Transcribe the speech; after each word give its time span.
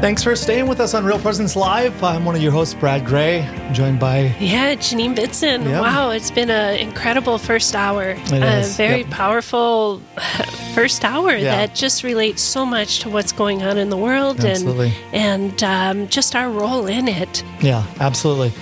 Thanks 0.00 0.22
for 0.22 0.36
staying 0.36 0.68
with 0.68 0.78
us 0.78 0.94
on 0.94 1.04
Real 1.04 1.18
Presence 1.18 1.56
Live. 1.56 2.04
I'm 2.04 2.24
one 2.24 2.36
of 2.36 2.42
your 2.42 2.52
hosts, 2.52 2.72
Brad 2.72 3.04
Gray, 3.04 3.44
joined 3.72 3.98
by. 3.98 4.32
Yeah, 4.38 4.76
Janine 4.76 5.16
Bitson. 5.16 5.64
Yep. 5.64 5.82
Wow, 5.82 6.10
it's 6.10 6.30
been 6.30 6.50
an 6.50 6.76
incredible 6.78 7.36
first 7.36 7.74
hour. 7.74 8.10
It 8.10 8.30
a 8.32 8.62
very 8.76 9.00
Yep. 9.00 9.10
powerful 9.10 10.00
first 10.74 11.04
hour 11.04 11.32
Yeah. 11.32 11.56
that 11.66 11.74
just 11.74 12.04
relates 12.04 12.40
so 12.42 12.64
much 12.64 13.00
to 13.00 13.08
what's 13.10 13.32
going 13.32 13.64
on 13.64 13.76
in 13.76 13.90
the 13.90 13.96
world 13.96 14.38
Absolutely. 14.44 14.92
and 15.12 15.62
and 15.62 15.64
um, 15.64 16.06
just 16.08 16.36
our 16.36 16.48
role 16.48 16.86
in 16.86 17.08
it. 17.08 17.42
Yeah, 17.60 17.82
absolutely. 17.98 18.52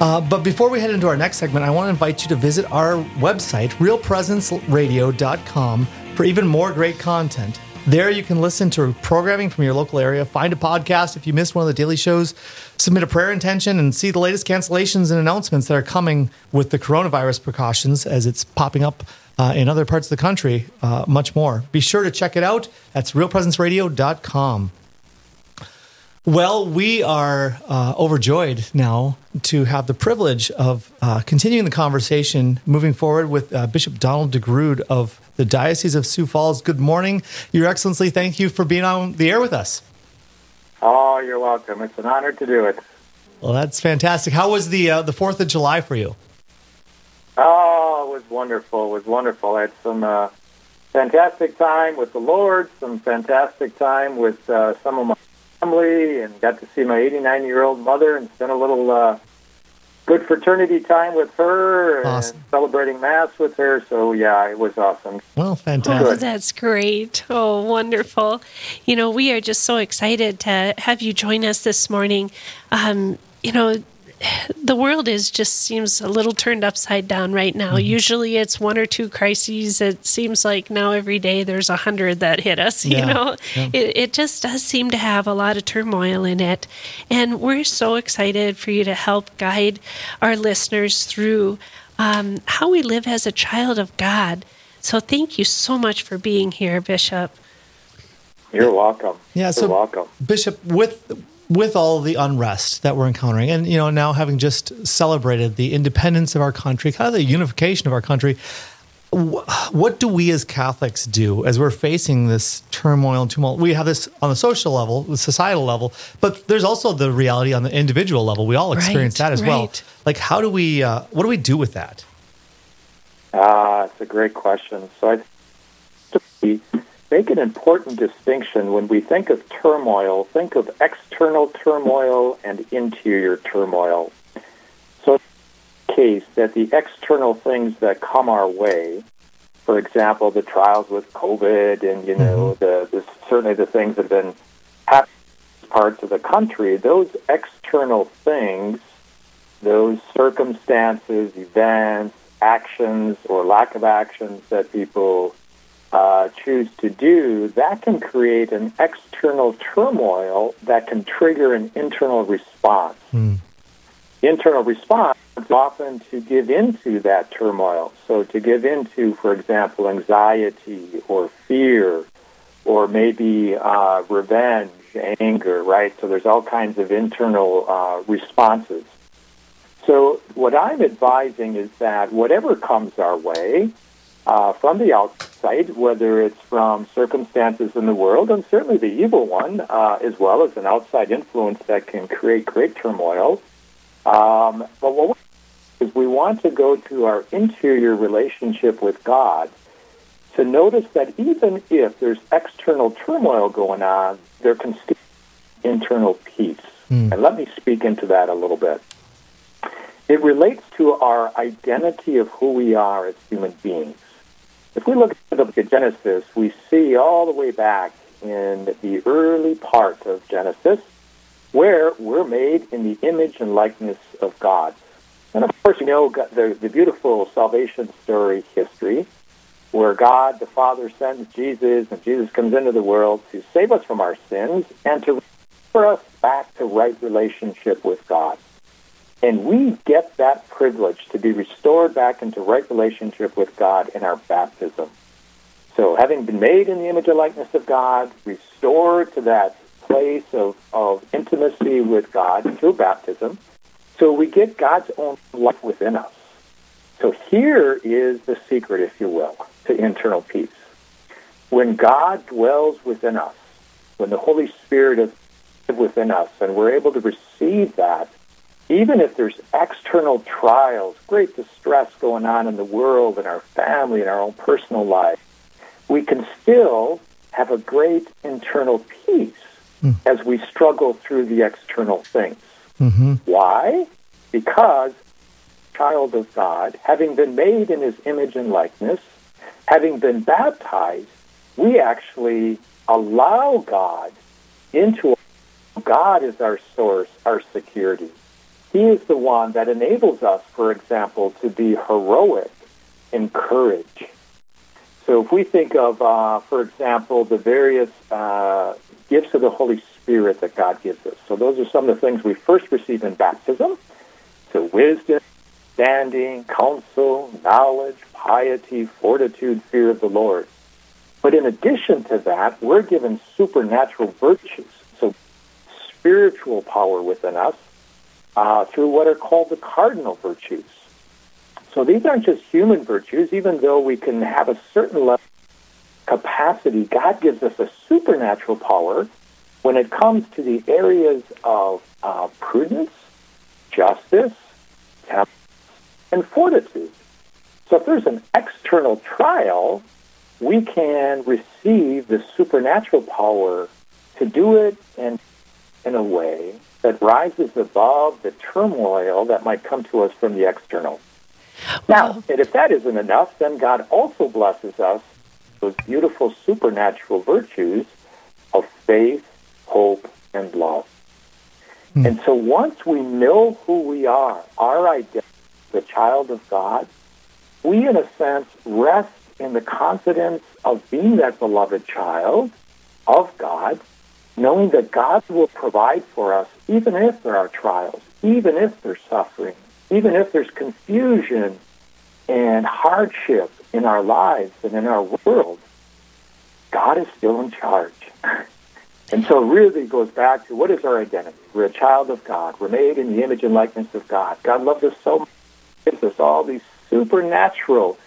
Uh, 0.00 0.20
but 0.20 0.44
before 0.44 0.70
we 0.70 0.78
head 0.78 0.90
into 0.90 1.08
our 1.08 1.16
next 1.16 1.38
segment, 1.38 1.64
I 1.64 1.70
want 1.70 1.86
to 1.86 1.90
invite 1.90 2.22
you 2.22 2.28
to 2.28 2.36
visit 2.36 2.70
our 2.70 3.02
website, 3.18 3.70
realpresenceradio.com, 3.78 5.86
for 6.14 6.24
even 6.24 6.46
more 6.46 6.70
great 6.72 7.00
content. 7.00 7.58
There 7.86 8.10
you 8.10 8.22
can 8.22 8.40
listen 8.40 8.70
to 8.70 8.94
programming 9.02 9.50
from 9.50 9.64
your 9.64 9.74
local 9.74 9.98
area, 9.98 10.24
find 10.24 10.54
a 10.54 10.56
podcast 10.56 11.18
if 11.18 11.26
you 11.26 11.34
missed 11.34 11.54
one 11.54 11.64
of 11.64 11.66
the 11.66 11.74
daily 11.74 11.96
shows, 11.96 12.34
submit 12.78 13.02
a 13.02 13.06
prayer 13.06 13.30
intention, 13.30 13.78
and 13.78 13.94
see 13.94 14.10
the 14.10 14.18
latest 14.18 14.46
cancellations 14.46 15.10
and 15.10 15.20
announcements 15.20 15.68
that 15.68 15.74
are 15.74 15.82
coming 15.82 16.30
with 16.50 16.70
the 16.70 16.78
coronavirus 16.78 17.42
precautions 17.42 18.06
as 18.06 18.24
it's 18.24 18.42
popping 18.42 18.82
up 18.82 19.04
uh, 19.36 19.52
in 19.54 19.68
other 19.68 19.84
parts 19.84 20.06
of 20.10 20.16
the 20.16 20.20
country, 20.20 20.64
uh, 20.80 21.04
much 21.06 21.34
more. 21.34 21.64
Be 21.72 21.80
sure 21.80 22.02
to 22.02 22.10
check 22.10 22.36
it 22.36 22.42
out. 22.42 22.68
That's 22.94 23.12
realpresenceradio.com. 23.12 24.70
Well, 26.26 26.66
we 26.66 27.02
are 27.02 27.58
uh, 27.68 27.92
overjoyed 27.98 28.70
now 28.72 29.18
to 29.42 29.64
have 29.64 29.86
the 29.86 29.92
privilege 29.92 30.50
of 30.52 30.90
uh, 31.02 31.20
continuing 31.20 31.66
the 31.66 31.70
conversation 31.70 32.60
moving 32.64 32.94
forward 32.94 33.28
with 33.28 33.54
uh, 33.54 33.66
Bishop 33.66 33.98
Donald 33.98 34.32
DeGrood 34.32 34.80
of 34.88 35.20
the 35.36 35.44
Diocese 35.44 35.94
of 35.94 36.06
Sioux 36.06 36.24
Falls. 36.24 36.62
Good 36.62 36.80
morning, 36.80 37.22
Your 37.52 37.66
Excellency. 37.66 38.08
Thank 38.08 38.40
you 38.40 38.48
for 38.48 38.64
being 38.64 38.84
on 38.84 39.12
the 39.12 39.30
air 39.30 39.38
with 39.38 39.52
us. 39.52 39.82
Oh, 40.80 41.18
you're 41.18 41.38
welcome. 41.38 41.82
It's 41.82 41.98
an 41.98 42.06
honor 42.06 42.32
to 42.32 42.46
do 42.46 42.64
it. 42.64 42.78
Well, 43.42 43.52
that's 43.52 43.78
fantastic. 43.78 44.32
How 44.32 44.50
was 44.50 44.70
the 44.70 44.92
uh, 44.92 45.02
the 45.02 45.12
Fourth 45.12 45.38
of 45.40 45.48
July 45.48 45.82
for 45.82 45.94
you? 45.94 46.16
Oh, 47.36 48.08
it 48.08 48.14
was 48.14 48.30
wonderful. 48.30 48.86
It 48.86 48.92
was 48.92 49.04
wonderful. 49.04 49.56
I 49.56 49.60
had 49.62 49.72
some 49.82 50.02
uh, 50.02 50.30
fantastic 50.90 51.58
time 51.58 51.98
with 51.98 52.14
the 52.14 52.18
Lord, 52.18 52.70
some 52.80 52.98
fantastic 52.98 53.78
time 53.78 54.16
with 54.16 54.48
uh, 54.48 54.72
some 54.82 54.98
of 54.98 55.06
my 55.08 55.16
family, 55.64 56.20
and 56.20 56.40
got 56.40 56.60
to 56.60 56.66
see 56.74 56.84
my 56.84 56.98
89 56.98 57.44
year 57.44 57.62
old 57.62 57.80
mother 57.80 58.16
and 58.16 58.28
spent 58.34 58.50
a 58.50 58.54
little 58.54 58.90
uh, 58.90 59.18
good 60.06 60.26
fraternity 60.26 60.80
time 60.80 61.14
with 61.14 61.32
her 61.34 62.02
and 62.02 62.34
celebrating 62.50 63.00
Mass 63.00 63.36
with 63.38 63.56
her. 63.56 63.82
So, 63.88 64.12
yeah, 64.12 64.48
it 64.50 64.58
was 64.58 64.76
awesome. 64.76 65.20
Well, 65.36 65.52
Oh, 65.52 65.54
fantastic. 65.54 66.18
that's 66.20 66.52
great. 66.52 67.24
Oh, 67.30 67.62
wonderful. 67.62 68.42
You 68.84 68.96
know, 68.96 69.10
we 69.10 69.32
are 69.32 69.40
just 69.40 69.62
so 69.62 69.76
excited 69.78 70.40
to 70.40 70.74
have 70.78 71.00
you 71.02 71.12
join 71.12 71.44
us 71.44 71.64
this 71.64 71.88
morning. 71.88 72.30
Um, 72.70 73.18
you 73.42 73.52
know, 73.52 73.82
the 74.62 74.76
world 74.76 75.08
is 75.08 75.30
just 75.30 75.54
seems 75.54 76.00
a 76.00 76.08
little 76.08 76.32
turned 76.32 76.64
upside 76.64 77.06
down 77.08 77.32
right 77.32 77.54
now. 77.54 77.76
Usually 77.76 78.36
it's 78.36 78.58
one 78.60 78.78
or 78.78 78.86
two 78.86 79.08
crises. 79.08 79.80
It 79.80 80.04
seems 80.06 80.44
like 80.44 80.70
now 80.70 80.92
every 80.92 81.18
day 81.18 81.42
there's 81.44 81.70
a 81.70 81.76
hundred 81.76 82.20
that 82.20 82.40
hit 82.40 82.58
us, 82.58 82.84
Yeah, 82.86 82.98
you 83.06 83.14
know. 83.14 83.36
yeah. 83.54 83.68
It, 83.72 83.96
it 83.96 84.12
just 84.12 84.42
does 84.42 84.62
seem 84.62 84.90
to 84.90 84.96
have 84.96 85.26
a 85.26 85.34
lot 85.34 85.56
of 85.56 85.64
turmoil 85.64 86.24
in 86.24 86.40
it. 86.40 86.66
And 87.10 87.40
we're 87.40 87.64
so 87.64 87.94
excited 87.96 88.56
for 88.56 88.70
you 88.70 88.84
to 88.84 88.94
help 88.94 89.36
guide 89.38 89.80
our 90.22 90.36
listeners 90.36 91.04
through 91.04 91.58
um, 91.98 92.38
how 92.46 92.70
we 92.70 92.82
live 92.82 93.06
as 93.06 93.26
a 93.26 93.32
child 93.32 93.78
of 93.78 93.96
God. 93.96 94.44
So 94.80 95.00
thank 95.00 95.38
you 95.38 95.44
so 95.44 95.78
much 95.78 96.02
for 96.02 96.18
being 96.18 96.52
here, 96.52 96.80
Bishop. 96.80 97.30
You're 98.52 98.72
welcome. 98.72 99.16
Yeah, 99.32 99.46
You're 99.46 99.52
so- 99.52 99.68
welcome. 99.68 100.08
Bishop, 100.24 100.64
with 100.64 101.10
with 101.48 101.76
all 101.76 102.00
the 102.00 102.14
unrest 102.14 102.82
that 102.82 102.96
we're 102.96 103.06
encountering, 103.06 103.50
and 103.50 103.66
you 103.66 103.76
know 103.76 103.90
now 103.90 104.12
having 104.12 104.38
just 104.38 104.86
celebrated 104.86 105.56
the 105.56 105.72
independence 105.72 106.34
of 106.34 106.42
our 106.42 106.52
country, 106.52 106.92
kind 106.92 107.08
of 107.08 107.14
the 107.14 107.22
unification 107.22 107.86
of 107.86 107.92
our 107.92 108.02
country, 108.02 108.36
what 109.14 110.00
do 110.00 110.08
we 110.08 110.30
as 110.30 110.44
Catholics 110.44 111.06
do 111.06 111.44
as 111.44 111.58
we're 111.58 111.70
facing 111.70 112.28
this 112.28 112.62
turmoil 112.70 113.22
and 113.22 113.30
tumult? 113.30 113.60
We 113.60 113.74
have 113.74 113.86
this 113.86 114.08
on 114.20 114.30
the 114.30 114.36
social 114.36 114.72
level, 114.72 115.02
the 115.02 115.16
societal 115.16 115.64
level, 115.64 115.92
but 116.20 116.48
there's 116.48 116.64
also 116.64 116.92
the 116.92 117.12
reality 117.12 117.52
on 117.52 117.62
the 117.62 117.72
individual 117.72 118.24
level. 118.24 118.46
We 118.46 118.56
all 118.56 118.72
experience 118.72 119.20
Right, 119.20 119.26
that 119.26 119.32
as 119.32 119.42
well. 119.42 119.70
Like, 120.04 120.18
how 120.18 120.40
do 120.40 120.50
we? 120.50 120.82
Uh, 120.82 121.02
what 121.10 121.22
do 121.22 121.28
we 121.28 121.36
do 121.36 121.56
with 121.56 121.74
that? 121.74 122.04
Ah, 123.32 123.84
it's 123.84 124.00
a 124.00 124.06
great 124.06 124.34
question. 124.34 124.88
So 125.00 125.10
I 125.10 125.22
we 126.40 126.60
make 127.10 127.30
an 127.30 127.38
important 127.38 127.98
distinction 127.98 128.72
when 128.72 128.88
we 128.88 129.00
think 129.00 129.30
of 129.30 129.48
turmoil. 129.48 130.24
Think 130.24 130.56
of 130.56 130.70
external 130.80 131.48
turmoil 131.48 132.38
and 132.44 132.64
interior 132.70 133.36
turmoil. 133.36 134.12
So, 135.04 135.14
it's 135.14 135.24
the 135.86 135.92
case 135.94 136.24
that 136.34 136.54
the 136.54 136.68
external 136.72 137.34
things 137.34 137.78
that 137.78 138.00
come 138.00 138.28
our 138.28 138.48
way, 138.48 139.04
for 139.64 139.78
example, 139.78 140.30
the 140.30 140.42
trials 140.42 140.88
with 140.88 141.12
COVID, 141.12 141.82
and 141.82 142.06
you 142.06 142.16
know, 142.16 142.56
mm-hmm. 142.58 142.64
the, 142.64 142.88
the 142.90 143.04
certainly 143.28 143.54
the 143.54 143.66
things 143.66 143.96
that 143.96 144.02
have 144.02 144.10
been 144.10 144.34
happening 144.86 145.14
in 145.62 145.68
parts 145.68 146.02
of 146.02 146.10
the 146.10 146.18
country, 146.18 146.76
those 146.76 147.14
external 147.28 148.04
things 148.04 148.80
those 149.64 149.98
circumstances, 150.16 151.36
events, 151.36 152.16
actions, 152.40 153.16
or 153.28 153.44
lack 153.44 153.74
of 153.74 153.82
actions 153.82 154.42
that 154.50 154.70
people 154.70 155.34
uh, 155.94 156.28
choose 156.44 156.68
to 156.78 156.90
do, 156.90 157.46
that 157.48 157.82
can 157.82 158.00
create 158.00 158.50
an 158.50 158.72
external 158.80 159.52
turmoil 159.52 160.52
that 160.64 160.88
can 160.88 161.04
trigger 161.04 161.54
an 161.54 161.70
internal 161.76 162.24
response. 162.24 162.98
Hmm. 163.12 163.34
The 164.20 164.28
internal 164.28 164.64
response 164.64 165.16
is 165.36 165.48
often 165.52 166.00
to 166.10 166.20
give 166.20 166.50
into 166.50 166.98
that 167.00 167.30
turmoil. 167.30 167.92
So, 168.08 168.24
to 168.24 168.40
give 168.40 168.64
into, 168.64 169.14
for 169.14 169.32
example, 169.32 169.88
anxiety 169.88 171.00
or 171.06 171.28
fear, 171.46 172.04
or 172.64 172.88
maybe 172.88 173.54
uh, 173.54 174.02
revenge, 174.08 174.72
anger, 175.20 175.62
right? 175.62 175.94
So, 176.00 176.08
there's 176.08 176.26
all 176.26 176.42
kinds 176.42 176.76
of 176.78 176.90
internal 176.90 177.66
uh, 177.68 178.02
responses. 178.08 178.84
So, 179.86 180.20
what 180.34 180.56
I'm 180.56 180.82
advising 180.82 181.54
is 181.54 181.70
that 181.78 182.12
whatever 182.12 182.56
comes 182.56 182.98
our 182.98 183.16
way 183.16 183.70
uh, 184.26 184.54
from 184.54 184.78
the 184.78 184.92
outside, 184.92 185.33
whether 185.76 186.22
it's 186.22 186.40
from 186.42 186.86
circumstances 186.94 187.76
in 187.76 187.86
the 187.86 187.94
world, 187.94 188.30
and 188.30 188.44
certainly 188.46 188.78
the 188.78 188.86
evil 188.86 189.26
one, 189.26 189.60
uh, 189.60 189.98
as 190.02 190.18
well 190.18 190.42
as 190.42 190.56
an 190.56 190.66
outside 190.66 191.10
influence 191.10 191.58
that 191.66 191.86
can 191.86 192.08
create 192.08 192.44
great 192.44 192.74
turmoil. 192.76 193.42
Um, 194.06 194.66
but 194.80 194.94
what 194.94 195.08
we 195.08 195.14
is 195.86 195.94
we 195.94 196.06
want 196.06 196.42
to 196.42 196.50
go 196.50 196.76
to 196.76 197.04
our 197.04 197.24
interior 197.32 197.94
relationship 197.94 198.80
with 198.80 199.02
God 199.04 199.50
to 200.34 200.44
notice 200.44 200.86
that 200.94 201.14
even 201.18 201.62
if 201.70 201.98
there's 202.00 202.18
external 202.32 202.90
turmoil 202.90 203.48
going 203.48 203.82
on, 203.82 204.18
there 204.40 204.54
can 204.54 204.74
still 204.74 204.96
be 205.62 205.68
internal 205.68 206.14
peace. 206.14 206.58
Hmm. 206.88 207.12
And 207.12 207.22
let 207.22 207.36
me 207.36 207.46
speak 207.56 207.84
into 207.84 208.06
that 208.06 208.28
a 208.28 208.34
little 208.34 208.56
bit. 208.56 208.82
It 210.08 210.22
relates 210.22 210.62
to 210.76 210.92
our 210.94 211.32
identity 211.36 212.18
of 212.18 212.28
who 212.28 212.52
we 212.52 212.74
are 212.74 213.06
as 213.06 213.14
human 213.30 213.52
beings. 213.62 213.96
If 214.74 214.86
we 214.86 214.94
look 214.94 215.12
at 215.12 215.16
the 215.30 215.44
book 215.44 215.56
of 215.56 215.70
Genesis, 215.70 216.24
we 216.34 216.52
see 216.68 216.96
all 216.96 217.26
the 217.26 217.32
way 217.32 217.50
back 217.52 217.92
in 218.22 218.74
the 218.82 219.02
early 219.06 219.54
part 219.54 220.04
of 220.06 220.26
Genesis 220.28 220.80
where 221.52 221.92
we're 222.00 222.24
made 222.24 222.66
in 222.72 222.82
the 222.82 222.98
image 223.06 223.36
and 223.38 223.54
likeness 223.54 223.98
of 224.20 224.36
God. 224.40 224.74
And 225.32 225.44
of 225.44 225.62
course, 225.62 225.78
you 225.78 225.86
know 225.86 226.08
the, 226.08 226.56
the 226.60 226.68
beautiful 226.68 227.30
salvation 227.30 227.92
story 228.02 228.42
history 228.56 229.06
where 229.70 229.94
God 229.94 230.40
the 230.40 230.46
Father 230.46 230.90
sends 230.90 231.32
Jesus 231.32 231.90
and 231.90 232.02
Jesus 232.02 232.30
comes 232.30 232.54
into 232.54 232.72
the 232.72 232.82
world 232.82 233.22
to 233.30 233.42
save 233.52 233.70
us 233.70 233.84
from 233.84 234.00
our 234.00 234.16
sins 234.28 234.66
and 234.84 235.04
to 235.04 235.14
restore 235.14 235.86
us 235.86 236.00
back 236.20 236.52
to 236.56 236.64
right 236.64 236.96
relationship 237.00 237.84
with 237.84 238.04
God. 238.08 238.38
And 239.22 239.44
we 239.44 239.78
get 239.84 240.16
that 240.16 240.48
privilege 240.48 241.06
to 241.06 241.18
be 241.18 241.32
restored 241.32 241.94
back 241.94 242.22
into 242.22 242.40
right 242.40 242.68
relationship 242.68 243.36
with 243.36 243.56
God 243.56 243.88
in 243.94 244.02
our 244.04 244.16
baptism. 244.16 244.90
So, 245.76 245.96
having 245.96 246.24
been 246.24 246.40
made 246.40 246.68
in 246.68 246.78
the 246.78 246.88
image 246.88 247.08
and 247.08 247.16
likeness 247.16 247.52
of 247.54 247.66
God, 247.66 248.12
restored 248.24 249.12
to 249.14 249.22
that 249.22 249.56
place 249.80 250.24
of, 250.32 250.56
of 250.72 251.04
intimacy 251.12 251.80
with 251.80 252.12
God 252.12 252.58
through 252.58 252.74
baptism, 252.74 253.38
so 253.98 254.12
we 254.12 254.26
get 254.26 254.56
God's 254.56 254.90
own 254.96 255.16
life 255.32 255.62
within 255.64 255.96
us. 255.96 256.12
So, 257.00 257.10
here 257.10 257.80
is 257.82 258.20
the 258.20 258.38
secret, 258.48 258.82
if 258.82 259.00
you 259.00 259.08
will, 259.08 259.36
to 259.64 259.76
internal 259.76 260.22
peace. 260.22 260.48
When 261.50 261.76
God 261.76 262.26
dwells 262.26 262.84
within 262.84 263.16
us, 263.16 263.34
when 263.96 264.10
the 264.10 264.18
Holy 264.18 264.52
Spirit 264.64 264.98
is 264.98 265.76
within 265.76 266.10
us, 266.10 266.28
and 266.40 266.54
we're 266.54 266.72
able 266.72 266.92
to 266.92 267.00
receive 267.00 267.76
that, 267.76 268.08
even 268.68 269.00
if 269.00 269.16
there's 269.16 269.38
external 269.52 270.20
trials, 270.20 270.96
great 271.06 271.36
distress 271.36 271.92
going 272.00 272.24
on 272.24 272.46
in 272.46 272.56
the 272.56 272.64
world, 272.64 273.18
in 273.18 273.26
our 273.26 273.40
family, 273.40 274.00
in 274.02 274.08
our 274.08 274.20
own 274.20 274.32
personal 274.32 274.84
life, 274.84 275.20
we 275.88 276.02
can 276.02 276.26
still 276.40 277.00
have 277.32 277.50
a 277.50 277.58
great 277.58 278.08
internal 278.22 278.78
peace 278.78 279.32
mm. 279.82 279.94
as 280.06 280.24
we 280.24 280.38
struggle 280.38 280.94
through 280.94 281.26
the 281.26 281.42
external 281.42 281.98
things. 281.98 282.36
Mm-hmm. 282.80 283.14
Why? 283.24 283.86
Because 284.32 284.92
child 285.74 286.14
of 286.14 286.32
God, 286.34 286.78
having 286.82 287.16
been 287.16 287.34
made 287.34 287.70
in 287.70 287.80
his 287.80 287.94
image 288.06 288.36
and 288.36 288.50
likeness, 288.50 289.00
having 289.66 289.98
been 289.98 290.20
baptized, 290.20 291.08
we 291.56 291.78
actually 291.78 292.58
allow 292.88 293.58
God 293.66 294.12
into 294.72 295.16
God 295.82 296.22
is 296.22 296.40
our 296.40 296.58
source, 296.74 297.08
our 297.26 297.42
security. 297.52 298.10
He 298.74 298.82
is 298.82 299.04
the 299.04 299.16
one 299.16 299.52
that 299.52 299.68
enables 299.68 300.24
us, 300.24 300.42
for 300.52 300.72
example, 300.72 301.30
to 301.42 301.48
be 301.48 301.76
heroic 301.76 302.50
in 303.12 303.30
courage. 303.30 304.08
So 305.06 305.22
if 305.22 305.30
we 305.30 305.44
think 305.44 305.76
of, 305.76 306.02
uh, 306.02 306.40
for 306.40 306.60
example, 306.62 307.24
the 307.24 307.38
various 307.38 307.90
uh, 308.10 308.74
gifts 309.08 309.32
of 309.32 309.42
the 309.42 309.50
Holy 309.50 309.80
Spirit 310.02 310.40
that 310.40 310.56
God 310.56 310.82
gives 310.82 311.06
us. 311.06 311.14
So 311.28 311.36
those 311.36 311.56
are 311.60 311.70
some 311.70 311.88
of 311.88 311.94
the 311.94 312.00
things 312.00 312.24
we 312.24 312.34
first 312.34 312.72
receive 312.72 313.04
in 313.04 313.14
baptism. 313.14 313.78
So 314.52 314.64
wisdom, 314.64 315.20
standing, 315.74 316.42
counsel, 316.42 317.30
knowledge, 317.44 317.98
piety, 318.12 318.86
fortitude, 318.86 319.62
fear 319.62 319.90
of 319.90 320.00
the 320.00 320.08
Lord. 320.08 320.48
But 321.22 321.32
in 321.34 321.46
addition 321.46 322.02
to 322.04 322.18
that, 322.18 322.60
we're 322.60 322.82
given 322.82 323.20
supernatural 323.36 324.10
virtues, 324.18 324.66
so 324.98 325.14
spiritual 325.90 326.62
power 326.62 327.00
within 327.00 327.36
us 327.36 327.54
uh, 328.36 328.64
through 328.64 328.88
what 328.88 329.06
are 329.06 329.14
called 329.14 329.50
the 329.50 329.56
cardinal 329.56 330.14
virtues. 330.16 330.64
So 331.72 331.84
these 331.84 332.06
aren't 332.06 332.24
just 332.24 332.42
human 332.44 332.84
virtues, 332.84 333.32
even 333.32 333.60
though 333.60 333.80
we 333.80 333.96
can 333.96 334.22
have 334.22 334.48
a 334.48 334.58
certain 334.72 335.00
level 335.00 335.14
of 335.14 335.20
capacity, 336.06 336.84
God 336.84 337.20
gives 337.20 337.42
us 337.42 337.58
a 337.58 337.68
supernatural 337.88 338.56
power 338.56 339.08
when 339.62 339.76
it 339.76 339.90
comes 339.90 340.28
to 340.30 340.42
the 340.42 340.62
areas 340.68 341.22
of 341.42 341.82
uh, 342.02 342.28
prudence, 342.38 342.90
justice, 343.70 344.34
temperance, 345.06 345.30
and 346.12 346.24
fortitude. 346.24 346.92
So 347.68 347.76
if 347.76 347.86
there's 347.86 348.06
an 348.06 348.22
external 348.34 348.96
trial, 348.98 349.82
we 350.38 350.62
can 350.62 351.24
receive 351.24 352.06
the 352.08 352.22
supernatural 352.36 353.02
power 353.02 353.68
to 354.18 354.26
do 354.26 354.56
it 354.56 354.76
in, 354.96 355.18
in 355.84 355.94
a 355.94 356.02
way 356.02 356.54
that 356.84 357.00
rises 357.00 357.56
above 357.56 358.22
the 358.22 358.30
turmoil 358.32 359.24
that 359.24 359.42
might 359.42 359.64
come 359.64 359.82
to 359.82 360.02
us 360.02 360.12
from 360.12 360.34
the 360.34 360.46
external. 360.46 361.00
Now, 361.88 362.22
and 362.28 362.38
if 362.38 362.52
that 362.52 362.70
isn't 362.70 362.98
enough, 362.98 363.38
then 363.38 363.56
God 363.56 363.86
also 363.88 364.28
blesses 364.28 364.78
us 364.78 365.00
with 365.62 365.74
beautiful 365.86 366.34
supernatural 366.44 367.20
virtues 367.20 367.86
of 368.52 368.66
faith, 368.66 369.24
hope, 369.64 370.12
and 370.34 370.54
love. 370.54 370.86
Mm. 371.96 372.06
And 372.06 372.20
so 372.20 372.34
once 372.34 372.84
we 372.84 373.00
know 373.00 373.56
who 373.64 373.80
we 373.84 374.04
are, 374.04 374.44
our 374.58 374.86
identity, 374.86 375.26
the 375.72 375.80
child 375.80 376.30
of 376.30 376.46
God, 376.50 376.86
we, 377.62 377.88
in 377.88 377.96
a 377.96 378.06
sense, 378.18 378.46
rest 378.66 379.08
in 379.40 379.54
the 379.54 379.62
confidence 379.62 380.42
of 380.66 380.82
being 380.90 381.16
that 381.16 381.38
beloved 381.38 381.86
child 381.86 382.50
of 383.06 383.36
God, 383.38 383.80
knowing 384.36 384.68
that 384.70 384.90
God 384.90 385.22
will 385.30 385.48
provide 385.48 386.04
for 386.04 386.34
us 386.34 386.48
even 386.68 386.94
if 386.94 387.22
there 387.22 387.36
are 387.36 387.48
trials, 387.48 388.02
even 388.22 388.56
if 388.56 388.80
there's 388.82 389.00
suffering, 389.08 389.54
even 389.90 390.14
if 390.14 390.32
there's 390.32 390.50
confusion 390.50 391.58
and 392.28 392.64
hardship 392.64 393.50
in 393.72 393.84
our 393.84 394.02
lives 394.02 394.52
and 394.62 394.72
in 394.72 394.86
our 394.86 395.02
world. 395.02 395.58
God 396.70 396.98
is 396.98 397.06
still 397.16 397.40
in 397.40 397.50
charge. 397.50 397.92
And 399.12 399.24
so 399.26 399.42
it 399.42 399.54
really 399.54 399.86
goes 399.86 400.10
back 400.10 400.48
to 400.48 400.56
what 400.56 400.70
is 400.70 400.84
our 400.84 400.98
identity? 400.98 401.36
We're 401.52 401.66
a 401.66 401.70
child 401.70 402.10
of 402.10 402.24
God. 402.24 402.58
We're 402.58 402.68
made 402.68 402.98
in 402.98 403.14
the 403.14 403.22
image 403.22 403.44
and 403.44 403.52
likeness 403.52 403.94
of 403.94 404.08
God. 404.08 404.38
God 404.42 404.62
loves 404.62 404.82
us 404.82 404.94
so 405.04 405.20
much. 405.20 405.28
He 405.84 405.90
gives 405.90 406.02
us 406.02 406.18
all 406.18 406.42
these 406.42 406.62
supernatural 406.90 407.98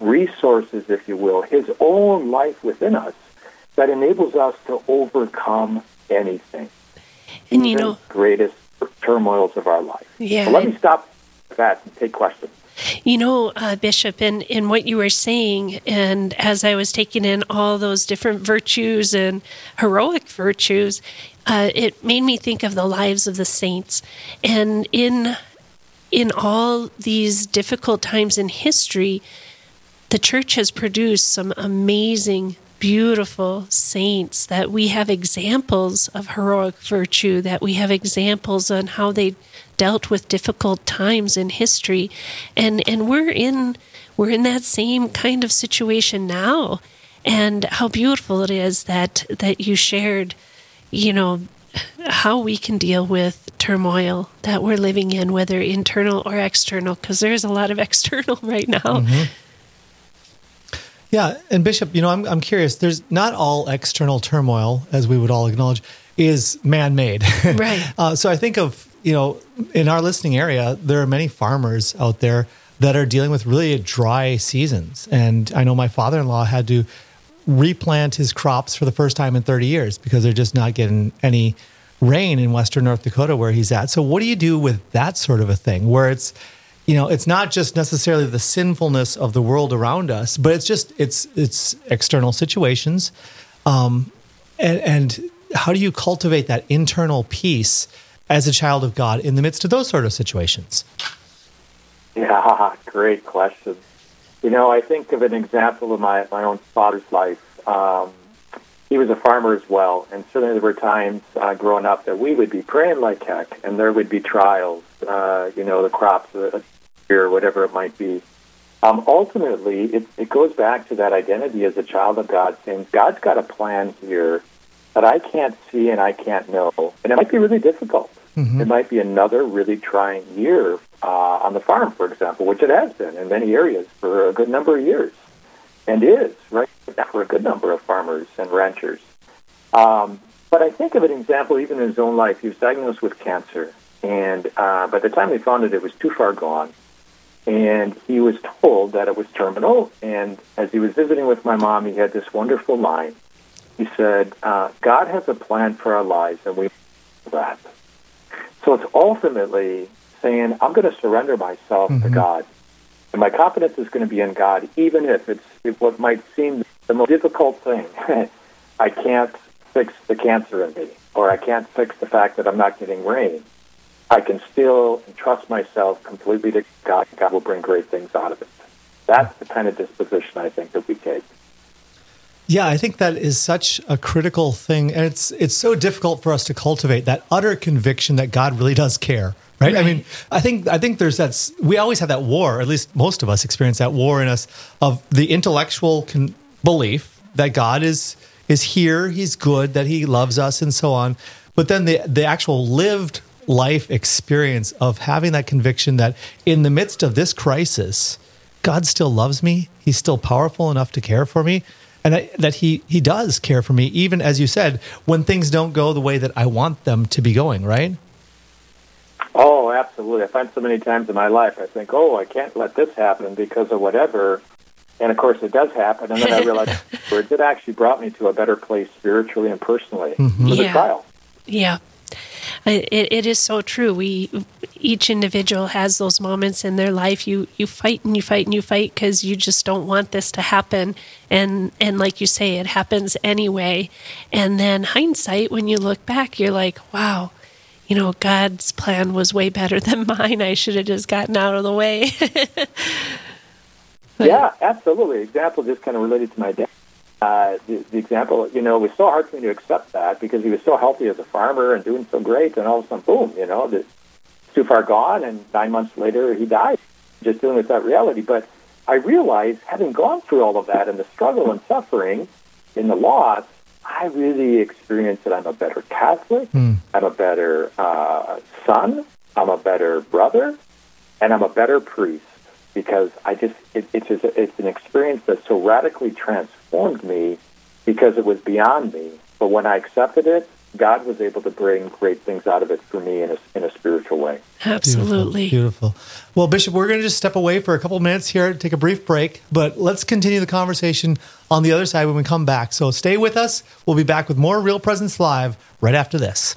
resources, 0.00 0.88
if 0.88 1.08
you 1.08 1.16
will, 1.16 1.42
his 1.42 1.70
own 1.80 2.30
life 2.30 2.62
within 2.62 2.94
us 2.94 3.14
that 3.76 3.90
enables 3.90 4.34
us 4.36 4.54
to 4.66 4.80
overcome 4.86 5.82
anything. 6.08 6.68
And 7.50 7.66
you 7.66 7.76
know, 7.76 7.98
greatest 8.08 8.54
turmoils 9.02 9.56
of 9.56 9.66
our 9.66 9.82
life. 9.82 10.06
Yeah. 10.18 10.46
So 10.46 10.50
let 10.52 10.66
me 10.66 10.76
stop 10.76 11.08
that 11.56 11.80
and 11.84 11.96
take 11.96 12.12
questions. 12.12 12.50
You 13.04 13.18
know, 13.18 13.52
uh, 13.54 13.76
Bishop, 13.76 14.20
in, 14.20 14.42
in 14.42 14.68
what 14.68 14.86
you 14.86 14.96
were 14.96 15.10
saying, 15.10 15.80
and 15.86 16.34
as 16.34 16.64
I 16.64 16.74
was 16.74 16.90
taking 16.90 17.24
in 17.24 17.44
all 17.48 17.78
those 17.78 18.04
different 18.04 18.40
virtues 18.40 19.14
and 19.14 19.42
heroic 19.78 20.28
virtues, 20.28 21.00
uh, 21.46 21.70
it 21.74 22.02
made 22.02 22.22
me 22.22 22.36
think 22.36 22.62
of 22.64 22.74
the 22.74 22.84
lives 22.84 23.26
of 23.26 23.36
the 23.36 23.44
saints. 23.44 24.02
And 24.42 24.88
in 24.90 25.36
in 26.10 26.30
all 26.36 26.90
these 26.96 27.44
difficult 27.44 28.00
times 28.00 28.38
in 28.38 28.48
history, 28.48 29.20
the 30.10 30.18
church 30.18 30.54
has 30.54 30.70
produced 30.70 31.26
some 31.26 31.52
amazing, 31.56 32.54
beautiful 32.84 33.64
saints 33.70 34.44
that 34.44 34.70
we 34.70 34.88
have 34.88 35.08
examples 35.08 36.08
of 36.08 36.34
heroic 36.34 36.76
virtue, 36.80 37.40
that 37.40 37.62
we 37.62 37.72
have 37.74 37.90
examples 37.90 38.70
on 38.70 38.88
how 38.88 39.10
they 39.10 39.34
dealt 39.78 40.10
with 40.10 40.28
difficult 40.28 40.84
times 40.84 41.34
in 41.34 41.48
history. 41.48 42.10
And 42.54 42.86
and 42.86 43.08
we're 43.08 43.30
in 43.30 43.76
we're 44.18 44.28
in 44.28 44.42
that 44.42 44.64
same 44.64 45.08
kind 45.08 45.42
of 45.44 45.50
situation 45.50 46.26
now. 46.26 46.82
And 47.24 47.64
how 47.64 47.88
beautiful 47.88 48.42
it 48.42 48.50
is 48.50 48.84
that 48.84 49.24
that 49.30 49.62
you 49.66 49.76
shared, 49.76 50.34
you 50.90 51.14
know, 51.14 51.40
how 52.06 52.38
we 52.38 52.58
can 52.58 52.76
deal 52.76 53.06
with 53.06 53.50
turmoil 53.56 54.28
that 54.42 54.62
we're 54.62 54.76
living 54.76 55.10
in, 55.10 55.32
whether 55.32 55.58
internal 55.58 56.22
or 56.26 56.36
external, 56.36 56.96
because 56.96 57.20
there's 57.20 57.44
a 57.44 57.48
lot 57.48 57.70
of 57.70 57.78
external 57.88 58.38
right 58.42 58.68
now. 58.68 59.00
Mm-hmm. 59.00 59.22
Yeah, 61.14 61.38
and 61.48 61.62
Bishop, 61.62 61.94
you 61.94 62.02
know, 62.02 62.08
I'm 62.08 62.26
I'm 62.26 62.40
curious. 62.40 62.74
There's 62.74 63.08
not 63.08 63.34
all 63.34 63.68
external 63.68 64.18
turmoil, 64.18 64.82
as 64.90 65.06
we 65.06 65.16
would 65.16 65.30
all 65.30 65.46
acknowledge, 65.46 65.80
is 66.16 66.58
man-made. 66.64 67.22
Right. 67.44 67.80
uh, 67.96 68.16
so 68.16 68.28
I 68.28 68.36
think 68.36 68.58
of 68.58 68.88
you 69.04 69.12
know, 69.12 69.38
in 69.74 69.86
our 69.86 70.02
listening 70.02 70.36
area, 70.36 70.76
there 70.82 71.00
are 71.00 71.06
many 71.06 71.28
farmers 71.28 71.94
out 72.00 72.18
there 72.18 72.48
that 72.80 72.96
are 72.96 73.06
dealing 73.06 73.30
with 73.30 73.46
really 73.46 73.78
dry 73.78 74.36
seasons, 74.38 75.06
and 75.12 75.52
I 75.54 75.62
know 75.62 75.76
my 75.76 75.86
father-in-law 75.86 76.46
had 76.46 76.66
to 76.68 76.84
replant 77.46 78.16
his 78.16 78.32
crops 78.32 78.74
for 78.74 78.84
the 78.84 78.92
first 78.92 79.16
time 79.16 79.36
in 79.36 79.42
30 79.42 79.66
years 79.66 79.98
because 79.98 80.24
they're 80.24 80.32
just 80.32 80.54
not 80.54 80.74
getting 80.74 81.12
any 81.22 81.54
rain 82.00 82.40
in 82.40 82.50
western 82.50 82.84
North 82.84 83.04
Dakota 83.04 83.36
where 83.36 83.52
he's 83.52 83.70
at. 83.70 83.88
So 83.88 84.02
what 84.02 84.18
do 84.18 84.26
you 84.26 84.34
do 84.34 84.58
with 84.58 84.90
that 84.90 85.16
sort 85.16 85.40
of 85.40 85.48
a 85.48 85.54
thing 85.54 85.88
where 85.88 86.10
it's 86.10 86.34
you 86.86 86.94
know, 86.94 87.08
it's 87.08 87.26
not 87.26 87.50
just 87.50 87.76
necessarily 87.76 88.26
the 88.26 88.38
sinfulness 88.38 89.16
of 89.16 89.32
the 89.32 89.42
world 89.42 89.72
around 89.72 90.10
us, 90.10 90.36
but 90.36 90.52
it's 90.52 90.66
just 90.66 90.92
it's 90.98 91.26
it's 91.36 91.76
external 91.86 92.32
situations. 92.32 93.12
Um 93.64 94.12
and, 94.58 94.78
and 94.80 95.30
how 95.54 95.72
do 95.72 95.78
you 95.78 95.92
cultivate 95.92 96.46
that 96.46 96.64
internal 96.68 97.24
peace 97.24 97.88
as 98.28 98.46
a 98.46 98.52
child 98.52 98.84
of 98.84 98.94
God 98.94 99.20
in 99.20 99.34
the 99.34 99.42
midst 99.42 99.64
of 99.64 99.70
those 99.70 99.88
sort 99.88 100.04
of 100.04 100.12
situations? 100.12 100.84
Yeah, 102.14 102.76
great 102.86 103.24
question. 103.24 103.76
You 104.42 104.50
know, 104.50 104.70
I 104.70 104.80
think 104.80 105.12
of 105.12 105.22
an 105.22 105.34
example 105.34 105.92
of 105.92 106.00
my, 106.00 106.26
my 106.30 106.44
own 106.44 106.58
father's 106.58 107.10
life. 107.10 107.66
Um, 107.66 108.12
he 108.88 108.98
was 108.98 109.08
a 109.08 109.16
farmer 109.16 109.54
as 109.54 109.68
well, 109.68 110.06
and 110.12 110.24
certainly 110.32 110.52
there 110.52 110.62
were 110.62 110.74
times 110.74 111.22
uh, 111.36 111.54
growing 111.54 111.86
up 111.86 112.04
that 112.04 112.18
we 112.18 112.34
would 112.34 112.50
be 112.50 112.62
praying 112.62 113.00
like 113.00 113.24
heck, 113.24 113.58
and 113.64 113.78
there 113.78 113.92
would 113.92 114.08
be 114.08 114.20
trials. 114.20 114.84
Uh, 115.06 115.50
you 115.56 115.64
know, 115.64 115.82
the 115.82 115.88
crops, 115.88 116.34
uh, 116.34 116.60
or 117.10 117.30
whatever 117.30 117.64
it 117.64 117.72
might 117.72 117.96
be. 117.98 118.22
Um, 118.82 119.04
ultimately, 119.06 119.84
it, 119.94 120.06
it 120.18 120.28
goes 120.28 120.52
back 120.52 120.88
to 120.88 120.94
that 120.96 121.12
identity 121.12 121.64
as 121.64 121.76
a 121.76 121.82
child 121.82 122.18
of 122.18 122.28
God, 122.28 122.56
saying 122.64 122.86
God's 122.92 123.18
got 123.18 123.38
a 123.38 123.42
plan 123.42 123.94
here 124.00 124.42
that 124.92 125.04
I 125.04 125.18
can't 125.18 125.56
see 125.70 125.88
and 125.90 126.00
I 126.00 126.12
can't 126.12 126.48
know, 126.50 126.72
and 127.02 127.12
it 127.12 127.16
might 127.16 127.30
be 127.30 127.38
really 127.38 127.58
difficult. 127.58 128.12
Mm-hmm. 128.36 128.60
It 128.60 128.68
might 128.68 128.90
be 128.90 128.98
another 128.98 129.44
really 129.44 129.76
trying 129.76 130.24
year 130.36 130.78
uh, 131.02 131.38
on 131.38 131.54
the 131.54 131.60
farm, 131.60 131.92
for 131.92 132.12
example, 132.12 132.46
which 132.46 132.62
it 132.62 132.70
has 132.70 132.92
been 132.92 133.16
in 133.16 133.28
many 133.28 133.54
areas 133.54 133.86
for 134.00 134.28
a 134.28 134.32
good 134.32 134.48
number 134.48 134.76
of 134.76 134.84
years, 134.84 135.12
and 135.86 136.02
is 136.02 136.34
right 136.50 136.68
for 137.10 137.22
a 137.22 137.26
good 137.26 137.42
number 137.42 137.72
of 137.72 137.80
farmers 137.80 138.26
and 138.38 138.50
ranchers. 138.50 139.00
Um, 139.72 140.20
but 140.50 140.62
I 140.62 140.70
think 140.70 140.94
of 140.94 141.02
an 141.04 141.10
example 141.10 141.58
even 141.58 141.80
in 141.80 141.88
his 141.88 141.98
own 141.98 142.16
life. 142.16 142.40
He 142.40 142.48
was 142.48 142.56
diagnosed 142.58 143.02
with 143.02 143.18
cancer, 143.18 143.72
and 144.02 144.46
uh, 144.56 144.88
by 144.88 144.98
the 144.98 145.08
time 145.08 145.30
they 145.30 145.38
found 145.38 145.64
it, 145.64 145.72
it 145.72 145.82
was 145.82 145.94
too 145.94 146.10
far 146.10 146.32
gone. 146.32 146.72
And 147.46 147.94
he 148.06 148.20
was 148.20 148.36
told 148.60 148.92
that 148.92 149.08
it 149.08 149.16
was 149.16 149.26
terminal. 149.34 149.92
And 150.00 150.38
as 150.56 150.70
he 150.72 150.78
was 150.78 150.92
visiting 150.92 151.26
with 151.26 151.44
my 151.44 151.56
mom, 151.56 151.84
he 151.84 151.94
had 151.96 152.12
this 152.12 152.32
wonderful 152.32 152.76
line. 152.78 153.14
He 153.76 153.86
said, 153.96 154.32
uh, 154.42 154.70
"God 154.80 155.08
has 155.08 155.28
a 155.28 155.34
plan 155.34 155.74
for 155.74 155.94
our 155.94 156.04
lives, 156.04 156.40
and 156.46 156.56
we 156.56 156.70
that." 157.30 157.58
So 158.64 158.74
it's 158.74 158.86
ultimately 158.94 159.88
saying, 160.22 160.56
I'm 160.62 160.72
going 160.72 160.90
to 160.90 160.98
surrender 161.00 161.36
myself 161.36 161.90
mm-hmm. 161.90 162.02
to 162.02 162.08
God. 162.08 162.46
And 163.12 163.20
my 163.20 163.30
confidence 163.30 163.78
is 163.78 163.88
going 163.88 164.04
to 164.04 164.10
be 164.10 164.20
in 164.20 164.32
God, 164.32 164.68
even 164.76 165.04
if 165.04 165.28
it's 165.28 165.44
if 165.62 165.80
what 165.80 166.00
might 166.00 166.22
seem 166.34 166.64
the 166.86 166.94
most 166.94 167.08
difficult 167.08 167.60
thing. 167.60 167.86
I 168.80 168.90
can't 168.90 169.34
fix 169.72 169.92
the 170.06 170.16
cancer 170.16 170.64
in 170.64 170.74
me. 170.74 170.88
or 171.14 171.30
I 171.30 171.36
can't 171.36 171.68
fix 171.68 171.96
the 171.98 172.06
fact 172.06 172.36
that 172.36 172.48
I'm 172.48 172.56
not 172.56 172.78
getting 172.80 173.04
rain, 173.04 173.44
I 174.10 174.20
can 174.20 174.40
still 174.52 175.02
entrust 175.08 175.48
myself 175.48 176.02
completely 176.02 176.52
to 176.52 176.64
God. 176.84 177.06
God 177.16 177.32
will 177.32 177.40
bring 177.40 177.62
great 177.62 177.88
things 177.88 178.14
out 178.14 178.32
of 178.32 178.42
it. 178.42 178.48
That's 179.06 179.36
the 179.38 179.44
kind 179.44 179.68
of 179.68 179.76
disposition 179.76 180.38
I 180.38 180.48
think 180.48 180.72
that 180.72 180.86
we 180.88 180.94
take. 180.94 181.22
Yeah, 182.46 182.66
I 182.66 182.76
think 182.76 182.98
that 182.98 183.16
is 183.16 183.38
such 183.38 183.80
a 183.88 183.96
critical 183.96 184.52
thing, 184.52 184.92
and 184.92 185.04
it's 185.06 185.30
it's 185.32 185.54
so 185.54 185.74
difficult 185.74 186.22
for 186.22 186.32
us 186.32 186.44
to 186.44 186.54
cultivate 186.54 187.06
that 187.06 187.24
utter 187.30 187.56
conviction 187.56 188.16
that 188.16 188.32
God 188.32 188.58
really 188.58 188.74
does 188.74 188.98
care. 188.98 189.34
Right? 189.60 189.72
right? 189.72 189.76
I 189.76 189.82
mean, 189.82 190.04
I 190.30 190.40
think 190.40 190.68
I 190.68 190.76
think 190.76 190.98
there's 190.98 191.16
that. 191.16 191.50
We 191.62 191.78
always 191.78 192.00
have 192.00 192.10
that 192.10 192.22
war. 192.22 192.60
At 192.60 192.68
least 192.68 192.94
most 192.94 193.22
of 193.22 193.30
us 193.30 193.46
experience 193.46 193.78
that 193.78 193.92
war 193.92 194.20
in 194.20 194.28
us 194.28 194.46
of 194.82 195.02
the 195.08 195.30
intellectual 195.30 196.02
con- 196.02 196.34
belief 196.62 197.18
that 197.34 197.54
God 197.54 197.82
is 197.82 198.16
is 198.46 198.62
here, 198.62 199.08
He's 199.08 199.36
good, 199.36 199.72
that 199.72 199.86
He 199.86 200.04
loves 200.04 200.38
us, 200.38 200.60
and 200.60 200.74
so 200.74 200.92
on. 200.92 201.16
But 201.54 201.68
then 201.68 201.86
the 201.86 202.02
the 202.06 202.24
actual 202.26 202.66
lived 202.66 203.22
life 203.48 203.90
experience 203.90 204.72
of 204.72 204.98
having 204.98 205.32
that 205.32 205.46
conviction 205.46 205.96
that 205.96 206.16
in 206.44 206.62
the 206.62 206.70
midst 206.70 207.02
of 207.02 207.14
this 207.14 207.32
crisis, 207.32 208.18
God 208.62 208.86
still 208.86 209.10
loves 209.10 209.42
me. 209.42 209.68
He's 209.78 209.96
still 209.96 210.18
powerful 210.18 210.70
enough 210.70 210.92
to 210.92 211.00
care 211.00 211.26
for 211.26 211.44
me 211.44 211.62
and 212.04 212.14
I, 212.14 212.30
that 212.38 212.56
he 212.56 212.82
he 212.86 213.00
does 213.00 213.38
care 213.38 213.62
for 213.62 213.72
me 213.72 213.86
even 213.86 214.20
as 214.20 214.38
you 214.38 214.46
said 214.46 214.80
when 215.06 215.24
things 215.24 215.50
don't 215.50 215.72
go 215.72 215.92
the 215.92 216.00
way 216.00 216.18
that 216.18 216.32
I 216.36 216.46
want 216.46 216.84
them 216.84 217.06
to 217.06 217.22
be 217.22 217.32
going 217.32 217.64
right 217.64 217.96
oh 219.34 219.72
absolutely 219.72 220.24
I 220.24 220.26
find 220.26 220.50
so 220.54 220.60
many 220.60 220.78
times 220.78 221.08
in 221.08 221.14
my 221.14 221.28
life 221.28 221.58
I 221.58 221.66
think 221.66 221.92
oh 221.92 222.16
I 222.16 222.26
can't 222.26 222.54
let 222.54 222.74
this 222.74 222.94
happen 222.94 223.34
because 223.34 223.72
of 223.72 223.80
whatever 223.80 224.42
and 225.00 225.10
of 225.10 225.16
course 225.16 225.42
it 225.42 225.50
does 225.50 225.72
happen 225.72 226.12
and 226.12 226.22
then 226.22 226.32
I 226.32 226.40
realize 226.40 226.68
it 227.10 227.40
actually 227.40 227.74
brought 227.74 228.00
me 228.00 228.10
to 228.10 228.28
a 228.28 228.32
better 228.32 228.56
place 228.56 228.88
spiritually 228.90 229.50
and 229.50 229.60
personally 229.60 230.12
mm-hmm. 230.12 230.48
yeah. 230.48 230.72
trial 230.72 231.06
yeah 231.46 231.78
it, 232.66 233.12
it 233.12 233.26
is 233.26 233.38
so 233.38 233.60
true. 233.60 233.92
We 233.92 234.30
each 234.76 235.10
individual 235.10 235.68
has 235.68 235.98
those 235.98 236.20
moments 236.20 236.64
in 236.64 236.76
their 236.76 236.90
life. 236.90 237.26
You 237.26 237.46
you 237.56 237.66
fight 237.66 238.04
and 238.04 238.16
you 238.16 238.22
fight 238.22 238.46
and 238.46 238.54
you 238.54 238.62
fight 238.62 238.94
because 238.94 239.22
you 239.22 239.36
just 239.36 239.66
don't 239.66 239.86
want 239.86 240.12
this 240.12 240.32
to 240.32 240.40
happen, 240.40 240.94
and 241.28 241.72
and 241.80 241.98
like 241.98 242.20
you 242.20 242.26
say, 242.26 242.56
it 242.56 242.66
happens 242.68 243.16
anyway. 243.22 243.90
And 244.32 244.58
then 244.58 244.84
hindsight, 244.84 245.50
when 245.50 245.68
you 245.68 245.76
look 245.76 246.04
back, 246.06 246.40
you're 246.40 246.50
like, 246.50 246.78
wow, 246.92 247.32
you 247.86 247.96
know, 247.96 248.14
God's 248.20 248.72
plan 248.72 249.12
was 249.12 249.34
way 249.34 249.50
better 249.50 249.78
than 249.78 250.06
mine. 250.18 250.40
I 250.40 250.54
should 250.54 250.76
have 250.76 250.86
just 250.86 251.06
gotten 251.08 251.36
out 251.36 251.54
of 251.54 251.64
the 251.64 251.72
way. 251.72 252.12
yeah, 254.18 254.52
absolutely. 254.62 255.20
Example 255.20 255.64
just 255.64 255.82
kind 255.82 255.96
of 255.96 256.02
related 256.02 256.32
to 256.32 256.40
my 256.40 256.52
dad 256.52 256.68
uh, 257.20 257.58
the, 257.66 257.76
the 257.90 257.98
example, 257.98 258.48
you 258.50 258.60
know, 258.60 258.76
it 258.76 258.80
was 258.80 258.92
so 258.96 259.06
hard 259.06 259.28
for 259.28 259.36
me 259.36 259.42
to 259.42 259.50
accept 259.50 259.92
that 259.92 260.20
because 260.20 260.42
he 260.42 260.50
was 260.50 260.62
so 260.62 260.76
healthy 260.76 261.06
as 261.08 261.18
a 261.18 261.24
farmer 261.24 261.74
and 261.74 261.84
doing 261.84 262.06
so 262.10 262.20
great, 262.20 262.56
and 262.56 262.66
all 262.66 262.80
of 262.80 262.86
a 262.86 262.88
sudden, 262.88 263.04
boom, 263.04 263.32
you 263.36 263.46
know, 263.46 263.84
too 264.54 264.64
far 264.64 264.82
gone, 264.82 265.24
and 265.24 265.44
nine 265.52 265.70
months 265.70 265.96
later 265.96 266.34
he 266.34 266.46
died. 266.46 266.78
Just 267.22 267.40
dealing 267.40 267.56
with 267.56 267.68
that 267.68 267.84
reality. 267.84 268.20
But 268.20 268.48
I 268.86 268.96
realized, 268.96 269.60
having 269.66 269.92
gone 269.92 270.20
through 270.20 270.42
all 270.42 270.56
of 270.56 270.66
that 270.66 270.88
and 270.88 270.98
the 270.98 271.04
struggle 271.04 271.50
and 271.50 271.60
suffering 271.66 272.28
in 272.76 272.88
the 272.88 272.96
loss, 272.96 273.44
I 273.84 274.06
really 274.06 274.58
experienced 274.58 275.24
that 275.24 275.32
I'm 275.32 275.46
a 275.46 275.52
better 275.52 275.82
Catholic, 275.82 276.50
mm. 276.52 276.76
I'm 276.92 277.04
a 277.04 277.10
better 277.10 277.70
uh, 277.78 278.40
son, 278.66 279.04
I'm 279.36 279.48
a 279.48 279.56
better 279.56 280.00
brother, 280.00 280.58
and 281.20 281.32
I'm 281.32 281.42
a 281.42 281.48
better 281.48 281.80
priest 281.80 282.24
because 282.74 283.10
I 283.24 283.34
just 283.34 283.54
it, 283.72 283.88
it's 283.92 284.08
just, 284.08 284.24
it's 284.24 284.58
an 284.58 284.66
experience 284.66 285.22
that 285.26 285.44
so 285.46 285.60
radically 285.60 286.10
transformed 286.10 287.02
me 287.02 287.38
because 287.84 288.18
it 288.18 288.24
was 288.24 288.40
beyond 288.40 288.92
me. 288.92 289.12
But 289.38 289.48
when 289.48 289.66
I 289.66 289.76
accepted 289.76 290.26
it, 290.26 290.48
God 290.76 291.06
was 291.06 291.20
able 291.20 291.40
to 291.42 291.50
bring 291.50 291.88
great 291.88 292.22
things 292.22 292.46
out 292.46 292.62
of 292.62 292.70
it 292.70 292.82
for 292.82 292.98
me 292.98 293.22
in 293.22 293.30
a, 293.30 293.38
in 293.54 293.62
a 293.62 293.70
spiritual 293.70 294.18
way. 294.18 294.40
Absolutely. 294.64 295.48
Beautiful. 295.48 295.90
Beautiful. 295.90 296.32
Well, 296.34 296.48
Bishop, 296.48 296.74
we're 296.74 296.88
going 296.88 296.98
to 296.98 297.04
just 297.04 297.16
step 297.16 297.36
away 297.36 297.60
for 297.60 297.74
a 297.74 297.78
couple 297.78 297.98
minutes 298.00 298.28
here, 298.28 298.52
take 298.54 298.72
a 298.72 298.76
brief 298.76 299.06
break, 299.06 299.42
but 299.52 299.78
let's 299.78 300.02
continue 300.02 300.40
the 300.40 300.46
conversation 300.46 301.16
on 301.50 301.62
the 301.62 301.70
other 301.70 301.86
side 301.86 302.06
when 302.06 302.16
we 302.16 302.24
come 302.24 302.44
back. 302.44 302.72
So 302.72 302.90
stay 302.90 303.16
with 303.16 303.36
us. 303.36 303.62
We'll 303.86 303.96
be 303.96 304.02
back 304.02 304.28
with 304.28 304.36
more 304.36 304.60
Real 304.60 304.80
Presence 304.80 305.20
Live 305.20 305.56
right 305.80 305.94
after 305.94 306.18
this. 306.18 306.56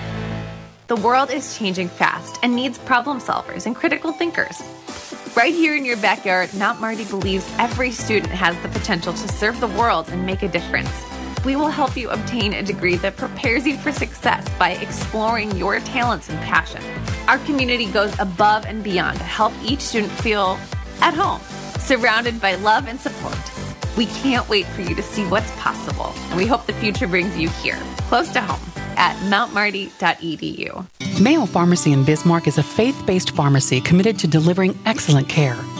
The 0.91 0.97
world 0.97 1.31
is 1.31 1.57
changing 1.57 1.87
fast 1.87 2.37
and 2.43 2.53
needs 2.53 2.77
problem 2.77 3.21
solvers 3.21 3.65
and 3.65 3.73
critical 3.73 4.11
thinkers. 4.11 4.61
Right 5.37 5.53
here 5.53 5.73
in 5.73 5.85
your 5.85 5.95
backyard, 5.95 6.53
Mount 6.55 6.81
Marty 6.81 7.05
believes 7.05 7.49
every 7.57 7.91
student 7.91 8.33
has 8.33 8.61
the 8.61 8.67
potential 8.67 9.13
to 9.13 9.27
serve 9.29 9.57
the 9.61 9.67
world 9.67 10.09
and 10.09 10.25
make 10.25 10.43
a 10.43 10.49
difference. 10.49 10.91
We 11.45 11.55
will 11.55 11.69
help 11.69 11.95
you 11.95 12.09
obtain 12.09 12.51
a 12.51 12.61
degree 12.61 12.97
that 12.97 13.15
prepares 13.15 13.65
you 13.65 13.77
for 13.77 13.93
success 13.93 14.45
by 14.59 14.71
exploring 14.71 15.55
your 15.55 15.79
talents 15.79 16.27
and 16.27 16.37
passion. 16.41 16.83
Our 17.29 17.37
community 17.45 17.85
goes 17.85 18.13
above 18.19 18.65
and 18.65 18.83
beyond 18.83 19.17
to 19.19 19.23
help 19.23 19.53
each 19.63 19.79
student 19.79 20.11
feel 20.11 20.59
at 20.99 21.13
home, 21.13 21.39
surrounded 21.79 22.41
by 22.41 22.55
love 22.55 22.89
and 22.89 22.99
support. 22.99 23.39
We 23.95 24.07
can't 24.07 24.49
wait 24.49 24.65
for 24.65 24.81
you 24.81 24.93
to 24.95 25.01
see 25.01 25.25
what's 25.27 25.51
possible, 25.51 26.11
and 26.27 26.35
we 26.35 26.47
hope 26.47 26.65
the 26.65 26.73
future 26.73 27.07
brings 27.07 27.37
you 27.37 27.47
here, 27.63 27.79
close 28.09 28.29
to 28.33 28.41
home 28.41 28.70
at 28.97 29.15
mountmarty.edu. 29.29 30.85
Mayo 31.21 31.45
Pharmacy 31.45 31.91
in 31.91 32.03
Bismarck 32.03 32.47
is 32.47 32.57
a 32.57 32.63
faith 32.63 33.01
based 33.05 33.31
pharmacy 33.31 33.81
committed 33.81 34.17
to 34.19 34.27
delivering 34.27 34.77
excellent 34.85 35.29
care. 35.29 35.57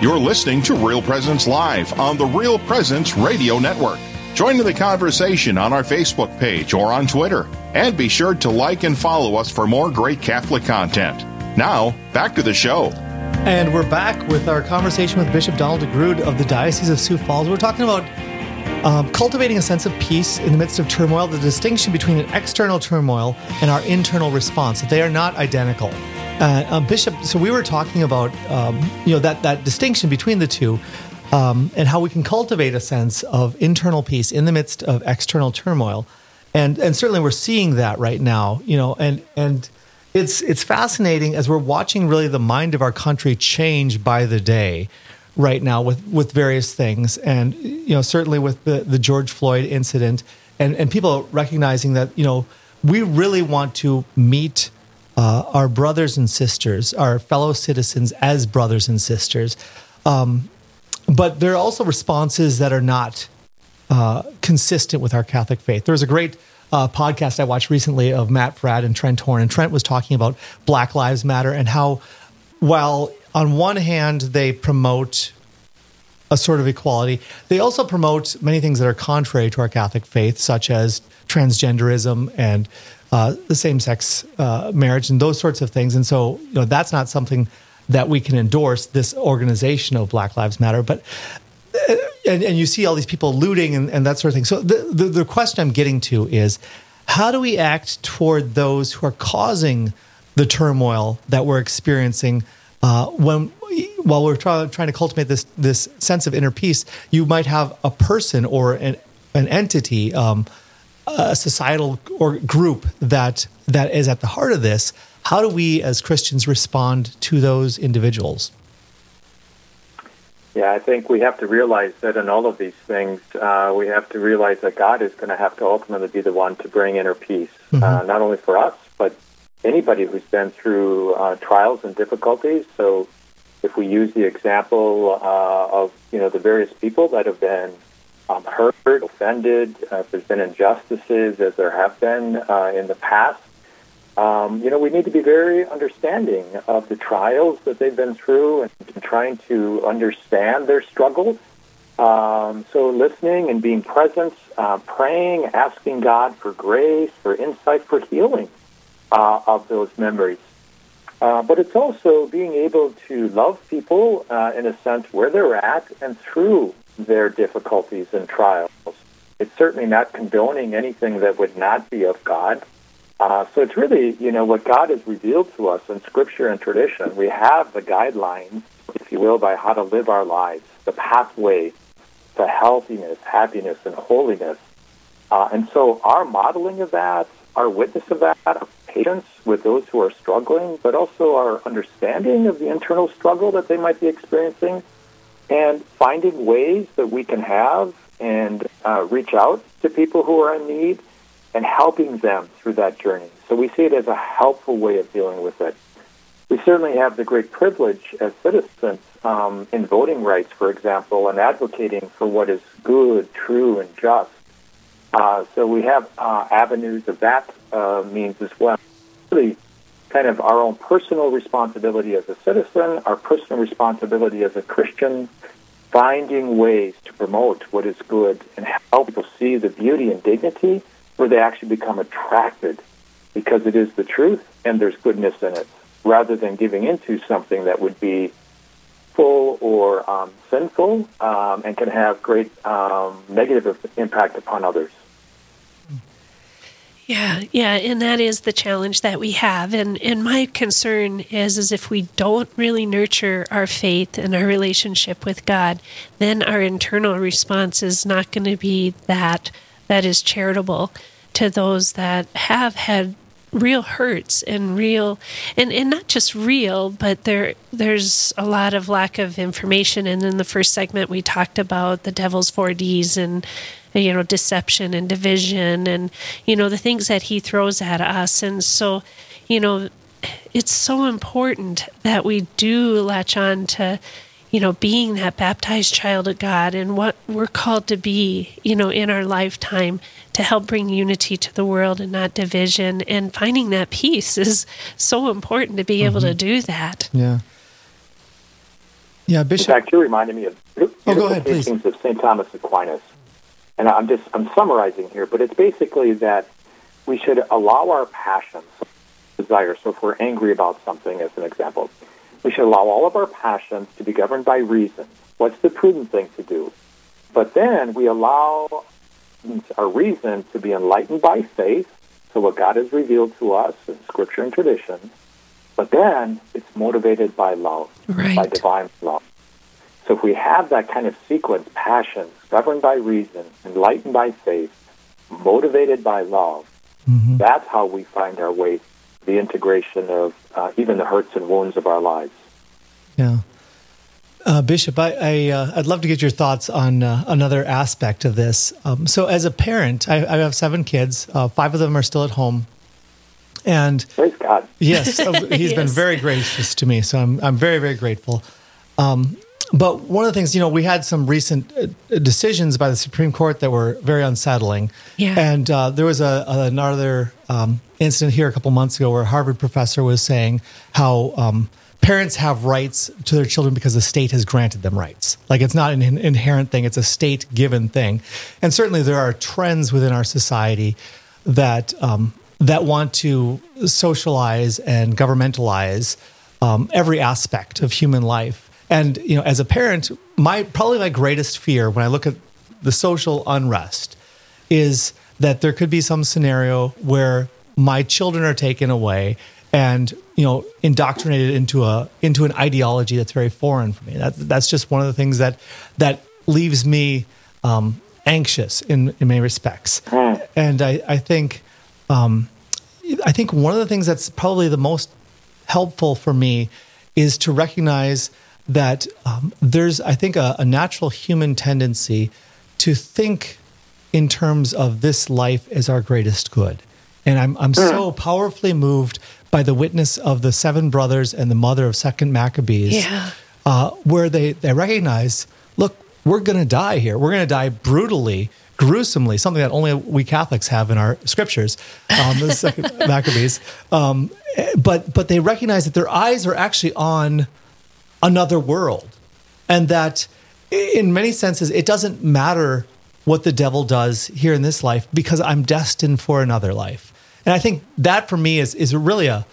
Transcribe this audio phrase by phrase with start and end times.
[0.00, 3.98] You're listening to Real Presence Live on the Real Presence Radio Network.
[4.32, 7.48] Join in the conversation on our Facebook page or on Twitter.
[7.74, 11.24] And be sure to like and follow us for more great Catholic content.
[11.58, 12.90] Now, back to the show.
[13.42, 17.18] And we're back with our conversation with Bishop Donald DeGrood of the Diocese of Sioux
[17.18, 17.48] Falls.
[17.48, 18.04] We're talking about
[18.84, 22.32] Um, cultivating a sense of peace in the midst of turmoil, the distinction between an
[22.32, 25.90] external turmoil and our internal response, they are not identical.
[26.40, 30.38] Uh, uh, Bishop, so we were talking about um, you know that that distinction between
[30.38, 30.78] the two,
[31.32, 35.02] um, and how we can cultivate a sense of internal peace in the midst of
[35.04, 36.06] external turmoil,
[36.54, 38.60] and and certainly we're seeing that right now.
[38.64, 39.68] You know, and and
[40.14, 44.38] it's it's fascinating as we're watching really the mind of our country change by the
[44.38, 44.88] day
[45.36, 49.64] right now with with various things and you know certainly with the the George Floyd
[49.64, 50.22] incident
[50.60, 52.46] and and people recognizing that you know
[52.84, 54.70] we really want to meet
[55.18, 59.56] uh, our brothers and sisters our fellow citizens as brothers and sisters
[60.06, 60.48] um,
[61.06, 63.28] but there are also responses that are not
[63.90, 66.36] uh, consistent with our Catholic faith there was a great
[66.70, 70.14] uh, podcast I watched recently of Matt Fradd and Trent Horn and Trent was talking
[70.14, 72.00] about Black Lives Matter and how
[72.60, 75.32] while on one hand, they promote
[76.30, 77.20] a sort of equality.
[77.48, 82.32] They also promote many things that are contrary to our Catholic faith, such as transgenderism
[82.36, 82.68] and
[83.12, 85.94] uh, the same-sex uh, marriage and those sorts of things.
[85.94, 87.48] And so, you know, that's not something
[87.88, 88.86] that we can endorse.
[88.86, 91.02] This organization of Black Lives Matter, but
[91.88, 91.96] uh,
[92.28, 94.44] and, and you see all these people looting and, and that sort of thing.
[94.44, 96.58] So the, the the question I'm getting to is,
[97.06, 99.94] how do we act toward those who are causing
[100.34, 102.42] the turmoil that we're experiencing?
[102.82, 103.48] Uh, when
[104.04, 107.76] while we're try, trying to cultivate this this sense of inner peace, you might have
[107.82, 108.96] a person or an
[109.34, 110.46] an entity, um,
[111.16, 114.92] a societal or group that that is at the heart of this.
[115.24, 118.50] How do we, as Christians, respond to those individuals?
[120.54, 123.86] Yeah, I think we have to realize that in all of these things, uh, we
[123.88, 126.68] have to realize that God is going to have to ultimately be the one to
[126.68, 127.84] bring inner peace, mm-hmm.
[127.84, 129.14] uh, not only for us, but
[129.62, 132.64] anybody who's been through uh, trials and difficulties.
[132.76, 133.06] So
[133.62, 137.72] if we use the example uh, of you know the various people that have been
[138.28, 142.94] um, hurt, offended, uh, if there's been injustices as there have been uh, in the
[142.94, 143.42] past,
[144.16, 148.14] um, you know we need to be very understanding of the trials that they've been
[148.14, 151.38] through and trying to understand their struggles.
[151.98, 158.00] Um, so listening and being present, uh, praying, asking God for grace, for insight, for
[158.00, 158.48] healing
[159.10, 160.38] uh, of those memories.
[161.20, 165.56] Uh, but it's also being able to love people uh, in a sense where they're
[165.56, 168.70] at and through their difficulties and trials.
[169.38, 172.62] It's certainly not condoning anything that would not be of God.
[173.20, 176.60] Uh, so it's really, you know, what God has revealed to us in Scripture and
[176.60, 177.16] tradition.
[177.16, 178.62] We have the guidelines,
[178.94, 181.72] if you will, by how to live our lives, the pathway
[182.36, 184.58] to healthiness, happiness, and holiness.
[185.30, 189.86] Uh, and so our modeling of that, our witness of that, our patience with those
[189.88, 194.06] who are struggling, but also our understanding of the internal struggle that they might be
[194.06, 194.82] experiencing,
[195.50, 200.54] and finding ways that we can have and uh, reach out to people who are
[200.56, 201.00] in need
[201.54, 203.30] and helping them through that journey.
[203.48, 205.74] So we see it as a helpful way of dealing with it.
[206.48, 211.38] We certainly have the great privilege as citizens um, in voting rights, for example, and
[211.38, 214.30] advocating for what is good, true, and just.
[215.12, 218.78] Uh, so we have uh, avenues of that uh, means as well.
[219.30, 219.56] Really,
[220.08, 225.28] kind of our own personal responsibility as a citizen, our personal responsibility as a Christian,
[225.90, 230.82] finding ways to promote what is good and help people see the beauty and dignity
[231.16, 232.80] where they actually become attracted
[233.34, 235.66] because it is the truth and there's goodness in it,
[236.04, 238.32] rather than giving into something that would be
[239.14, 244.92] full or um, sinful um, and can have great um, negative impact upon others.
[247.08, 249.72] Yeah, yeah, and that is the challenge that we have.
[249.72, 254.44] And and my concern is is if we don't really nurture our faith and our
[254.44, 255.80] relationship with God,
[256.18, 259.50] then our internal response is not going to be that
[259.86, 260.92] that is charitable
[261.32, 263.14] to those that have had
[263.52, 265.18] real hurts and real
[265.56, 270.22] and, and not just real but there there's a lot of lack of information and
[270.22, 273.46] in the first segment we talked about the devil's 4ds and
[273.94, 276.10] you know deception and division and
[276.44, 279.02] you know the things that he throws at us and so
[279.46, 279.88] you know
[280.52, 283.98] it's so important that we do latch on to
[284.50, 288.74] you know, being that baptized child of God and what we're called to be, you
[288.74, 290.00] know, in our lifetime
[290.32, 293.02] to help bring unity to the world and not division.
[293.02, 296.06] And finding that peace is so important to be mm-hmm.
[296.06, 296.36] able to mm-hmm.
[296.36, 297.10] do that.
[297.12, 297.40] Yeah.
[299.26, 299.68] Yeah, Bishop.
[299.68, 301.68] In fact, you reminded me of oh, go ahead, please.
[301.68, 302.18] of St.
[302.18, 303.02] Thomas Aquinas.
[303.78, 306.48] And I'm just, I'm summarizing here, but it's basically that
[307.06, 308.64] we should allow our passions,
[309.36, 309.76] desire.
[309.76, 311.88] So if we're angry about something, as an example,
[312.42, 315.06] we should allow all of our passions to be governed by reason.
[315.36, 316.72] What's the prudent thing to do?
[317.32, 318.84] But then we allow
[319.76, 321.86] our reason to be enlightened by faith,
[322.34, 324.98] so what God has revealed to us in Scripture and tradition.
[325.76, 328.34] But then it's motivated by love, Right.
[328.34, 329.22] by divine love.
[330.08, 334.72] So if we have that kind of sequence, passion, governed by reason, enlightened by faith,
[335.30, 336.66] motivated by love,
[337.38, 338.84] that's how we find our way to
[339.26, 342.32] the integration of uh, even the hurts and wounds of our lives.
[343.18, 343.38] Yeah.
[344.46, 348.24] Uh, Bishop, I, I uh, I'd love to get your thoughts on uh, another aspect
[348.24, 348.72] of this.
[348.84, 351.28] Um, so, as a parent, I, I have seven kids.
[351.34, 352.66] Uh, five of them are still at home,
[353.66, 354.66] and Praise God.
[354.78, 357.02] yes, uh, he's been very gracious to me.
[357.02, 358.42] So I'm I'm very very grateful.
[358.96, 359.36] Um,
[359.72, 362.96] but one of the things, you know, we had some recent uh, decisions by the
[362.96, 364.90] Supreme Court that were very unsettling.
[365.16, 365.34] Yeah.
[365.38, 369.26] And uh, there was a, another um, incident here a couple months ago where a
[369.26, 370.60] Harvard professor was saying
[370.92, 371.68] how um,
[372.00, 375.36] parents have rights to their children because the state has granted them rights.
[375.48, 378.22] Like it's not an in- inherent thing; it's a state given thing.
[378.62, 380.96] And certainly there are trends within our society
[381.44, 386.16] that um, that want to socialize and governmentalize
[386.60, 388.67] um, every aspect of human life.
[388.90, 392.34] And you know, as a parent, my probably my greatest fear when I look at
[392.82, 394.16] the social unrest
[394.70, 399.36] is that there could be some scenario where my children are taken away
[399.72, 404.14] and you know indoctrinated into a into an ideology that's very foreign for me.
[404.14, 405.60] That, that's just one of the things that
[405.98, 407.26] that leaves me
[407.62, 410.00] um, anxious in in many respects.
[410.56, 411.62] And I, I think
[412.08, 412.48] um,
[413.24, 415.10] I think one of the things that's probably the most
[415.66, 416.70] helpful for me
[417.14, 418.30] is to recognize
[418.68, 422.30] that um, there's, I think, a, a natural human tendency
[422.78, 423.58] to think
[424.12, 426.82] in terms of this life as our greatest good.
[427.26, 429.18] And I'm, I'm so powerfully moved
[429.50, 433.30] by the witness of the seven brothers and the mother of Second Maccabees, Yeah.
[433.66, 437.18] uh, where they, they recognize, look, we're going to die here.
[437.18, 441.76] We're going to die brutally, gruesomely, something that only we Catholics have in our scriptures,
[442.10, 443.60] um, the Second Maccabees.
[443.90, 444.30] Um,
[444.76, 447.46] but but they recognize that their eyes are actually on
[448.22, 449.08] another world,
[449.68, 450.26] and that
[450.70, 452.86] in many senses it doesn't matter
[453.24, 457.12] what the devil does here in this life because I'm destined for another life.
[457.44, 459.46] And I think that for me is is really a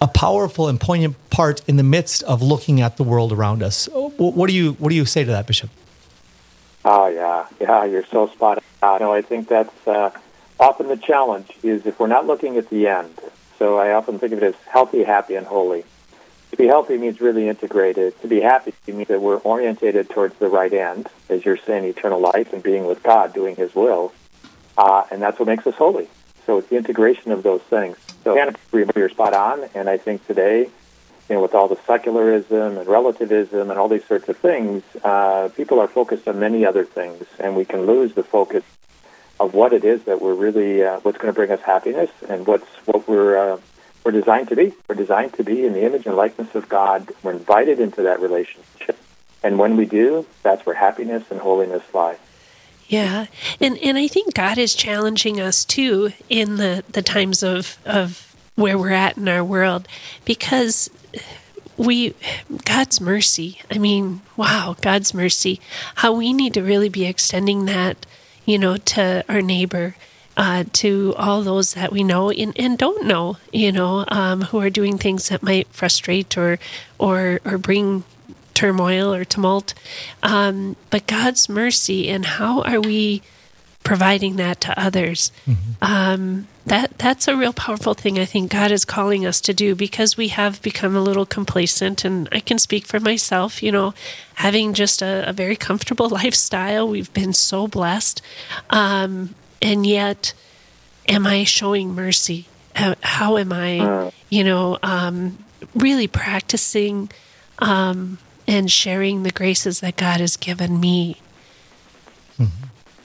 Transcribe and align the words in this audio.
a 0.00 0.06
powerful 0.06 0.68
and 0.68 0.78
poignant 0.78 1.16
part 1.30 1.62
in 1.66 1.76
the 1.76 1.82
midst 1.82 2.22
of 2.24 2.42
looking 2.42 2.80
at 2.80 2.96
the 2.96 3.02
world 3.02 3.32
around 3.32 3.62
us. 3.62 3.88
What 3.92 4.48
do 4.48 4.54
you 4.54 4.72
what 4.72 4.90
do 4.90 4.94
you 4.94 5.04
say 5.04 5.24
to 5.24 5.30
that, 5.30 5.46
Bishop? 5.46 5.70
Oh 6.84 7.08
yeah, 7.08 7.46
yeah, 7.60 7.84
you're 7.84 8.06
so 8.06 8.28
spot 8.28 8.62
on. 8.82 9.00
No, 9.00 9.12
I 9.12 9.22
think 9.22 9.48
that's 9.48 9.88
uh, 9.88 10.10
often 10.60 10.88
the 10.88 10.96
challenge 10.96 11.50
is 11.62 11.86
if 11.86 11.98
we're 11.98 12.06
not 12.06 12.26
looking 12.26 12.56
at 12.56 12.70
the 12.70 12.86
end. 12.86 13.18
So 13.58 13.78
I 13.78 13.92
often 13.92 14.18
think 14.18 14.32
of 14.32 14.42
it 14.42 14.46
as 14.46 14.54
healthy, 14.66 15.02
happy, 15.02 15.34
and 15.34 15.46
holy. 15.46 15.84
To 16.56 16.62
be 16.62 16.68
healthy 16.68 16.96
means 16.96 17.20
really 17.20 17.50
integrated. 17.50 18.18
To 18.22 18.28
be 18.28 18.40
happy 18.40 18.72
means 18.86 19.08
that 19.08 19.20
we're 19.20 19.36
orientated 19.36 20.08
towards 20.08 20.38
the 20.38 20.48
right 20.48 20.72
end, 20.72 21.06
as 21.28 21.44
you're 21.44 21.58
saying, 21.58 21.84
eternal 21.84 22.18
life 22.18 22.54
and 22.54 22.62
being 22.62 22.86
with 22.86 23.02
God, 23.02 23.34
doing 23.34 23.56
His 23.56 23.74
will, 23.74 24.14
uh, 24.78 25.04
and 25.10 25.20
that's 25.20 25.38
what 25.38 25.48
makes 25.48 25.66
us 25.66 25.74
holy. 25.74 26.08
So 26.46 26.56
it's 26.56 26.68
the 26.68 26.76
integration 26.78 27.30
of 27.30 27.42
those 27.42 27.60
things. 27.60 27.98
So 28.24 28.34
you're 28.72 29.08
spot 29.10 29.34
on, 29.34 29.68
and 29.74 29.86
I 29.86 29.98
think 29.98 30.26
today 30.26 30.70
you 31.28 31.34
know, 31.34 31.42
with 31.42 31.54
all 31.54 31.68
the 31.68 31.76
secularism 31.86 32.78
and 32.78 32.88
relativism 32.88 33.70
and 33.70 33.78
all 33.78 33.88
these 33.88 34.06
sorts 34.06 34.26
of 34.30 34.38
things, 34.38 34.82
uh, 35.04 35.50
people 35.56 35.78
are 35.78 35.88
focused 35.88 36.26
on 36.26 36.40
many 36.40 36.64
other 36.64 36.86
things, 36.86 37.26
and 37.38 37.54
we 37.54 37.66
can 37.66 37.84
lose 37.84 38.14
the 38.14 38.22
focus 38.22 38.64
of 39.38 39.52
what 39.52 39.74
it 39.74 39.84
is 39.84 40.04
that 40.04 40.22
we're 40.22 40.32
really, 40.32 40.82
uh, 40.82 41.00
what's 41.00 41.18
going 41.18 41.30
to 41.30 41.36
bring 41.36 41.50
us 41.50 41.60
happiness, 41.60 42.10
and 42.30 42.46
what's 42.46 42.66
what 42.86 43.06
we're 43.06 43.36
uh, 43.36 43.58
we're 44.06 44.12
designed 44.12 44.48
to 44.48 44.54
be. 44.54 44.72
We're 44.88 44.94
designed 44.94 45.32
to 45.32 45.42
be 45.42 45.66
in 45.66 45.72
the 45.72 45.84
image 45.84 46.06
and 46.06 46.14
likeness 46.14 46.54
of 46.54 46.68
God. 46.68 47.10
We're 47.24 47.32
invited 47.32 47.80
into 47.80 48.02
that 48.02 48.20
relationship, 48.20 48.96
and 49.42 49.58
when 49.58 49.76
we 49.76 49.84
do, 49.84 50.24
that's 50.44 50.64
where 50.64 50.76
happiness 50.76 51.24
and 51.28 51.40
holiness 51.40 51.82
lie. 51.92 52.16
Yeah, 52.86 53.26
and 53.60 53.76
and 53.78 53.98
I 53.98 54.06
think 54.06 54.32
God 54.32 54.58
is 54.58 54.74
challenging 54.74 55.40
us 55.40 55.64
too 55.64 56.12
in 56.28 56.56
the 56.56 56.84
the 56.88 57.02
times 57.02 57.42
of 57.42 57.78
of 57.84 58.32
where 58.54 58.78
we're 58.78 58.90
at 58.90 59.16
in 59.16 59.28
our 59.28 59.42
world 59.42 59.88
because 60.24 60.88
we 61.76 62.14
God's 62.64 63.00
mercy. 63.00 63.60
I 63.72 63.78
mean, 63.78 64.20
wow, 64.36 64.76
God's 64.82 65.14
mercy. 65.14 65.60
How 65.96 66.12
we 66.12 66.32
need 66.32 66.54
to 66.54 66.62
really 66.62 66.88
be 66.88 67.06
extending 67.06 67.64
that, 67.64 68.06
you 68.44 68.56
know, 68.56 68.76
to 68.76 69.24
our 69.28 69.42
neighbor, 69.42 69.96
uh, 70.36 70.64
to 70.74 71.14
all 71.16 71.42
those 71.42 71.74
that 71.74 71.92
we 71.92 72.04
know 72.04 72.30
and, 72.30 72.58
and 72.58 72.78
don't 72.78 73.06
know, 73.06 73.38
you 73.52 73.72
know, 73.72 74.04
um, 74.08 74.42
who 74.42 74.60
are 74.60 74.70
doing 74.70 74.98
things 74.98 75.28
that 75.28 75.42
might 75.42 75.66
frustrate 75.68 76.36
or 76.36 76.58
or 76.98 77.40
or 77.44 77.58
bring 77.58 78.04
turmoil 78.54 79.12
or 79.14 79.24
tumult. 79.24 79.74
Um, 80.22 80.76
but 80.90 81.06
God's 81.06 81.48
mercy 81.48 82.08
and 82.08 82.24
how 82.24 82.62
are 82.62 82.80
we 82.80 83.22
providing 83.84 84.34
that 84.36 84.60
to 84.62 84.78
others? 84.78 85.30
Um, 85.80 86.48
that 86.66 86.98
that's 86.98 87.28
a 87.28 87.36
real 87.36 87.52
powerful 87.52 87.94
thing. 87.94 88.18
I 88.18 88.24
think 88.24 88.50
God 88.50 88.72
is 88.72 88.84
calling 88.84 89.24
us 89.24 89.40
to 89.42 89.54
do 89.54 89.76
because 89.76 90.16
we 90.16 90.28
have 90.28 90.60
become 90.62 90.96
a 90.96 91.00
little 91.00 91.24
complacent, 91.24 92.04
and 92.04 92.28
I 92.32 92.40
can 92.40 92.58
speak 92.58 92.86
for 92.86 92.98
myself. 92.98 93.62
You 93.62 93.70
know, 93.70 93.94
having 94.34 94.74
just 94.74 95.00
a, 95.02 95.28
a 95.28 95.32
very 95.32 95.54
comfortable 95.54 96.08
lifestyle, 96.20 96.88
we've 96.88 97.12
been 97.12 97.32
so 97.32 97.68
blessed, 97.68 98.20
um, 98.70 99.36
and 99.62 99.86
yet, 99.86 100.32
am 101.08 101.26
I 101.26 101.44
showing 101.44 101.94
mercy? 101.94 102.46
How, 102.74 102.94
how 103.02 103.36
am 103.38 103.52
I, 103.52 104.12
you 104.28 104.44
know, 104.44 104.78
um, 104.82 105.38
really 105.74 106.06
practicing 106.06 107.10
um, 107.58 108.18
and 108.46 108.70
sharing 108.70 109.22
the 109.22 109.30
graces 109.30 109.80
that 109.80 109.96
God 109.96 110.20
has 110.20 110.36
given 110.36 110.78
me? 110.78 111.20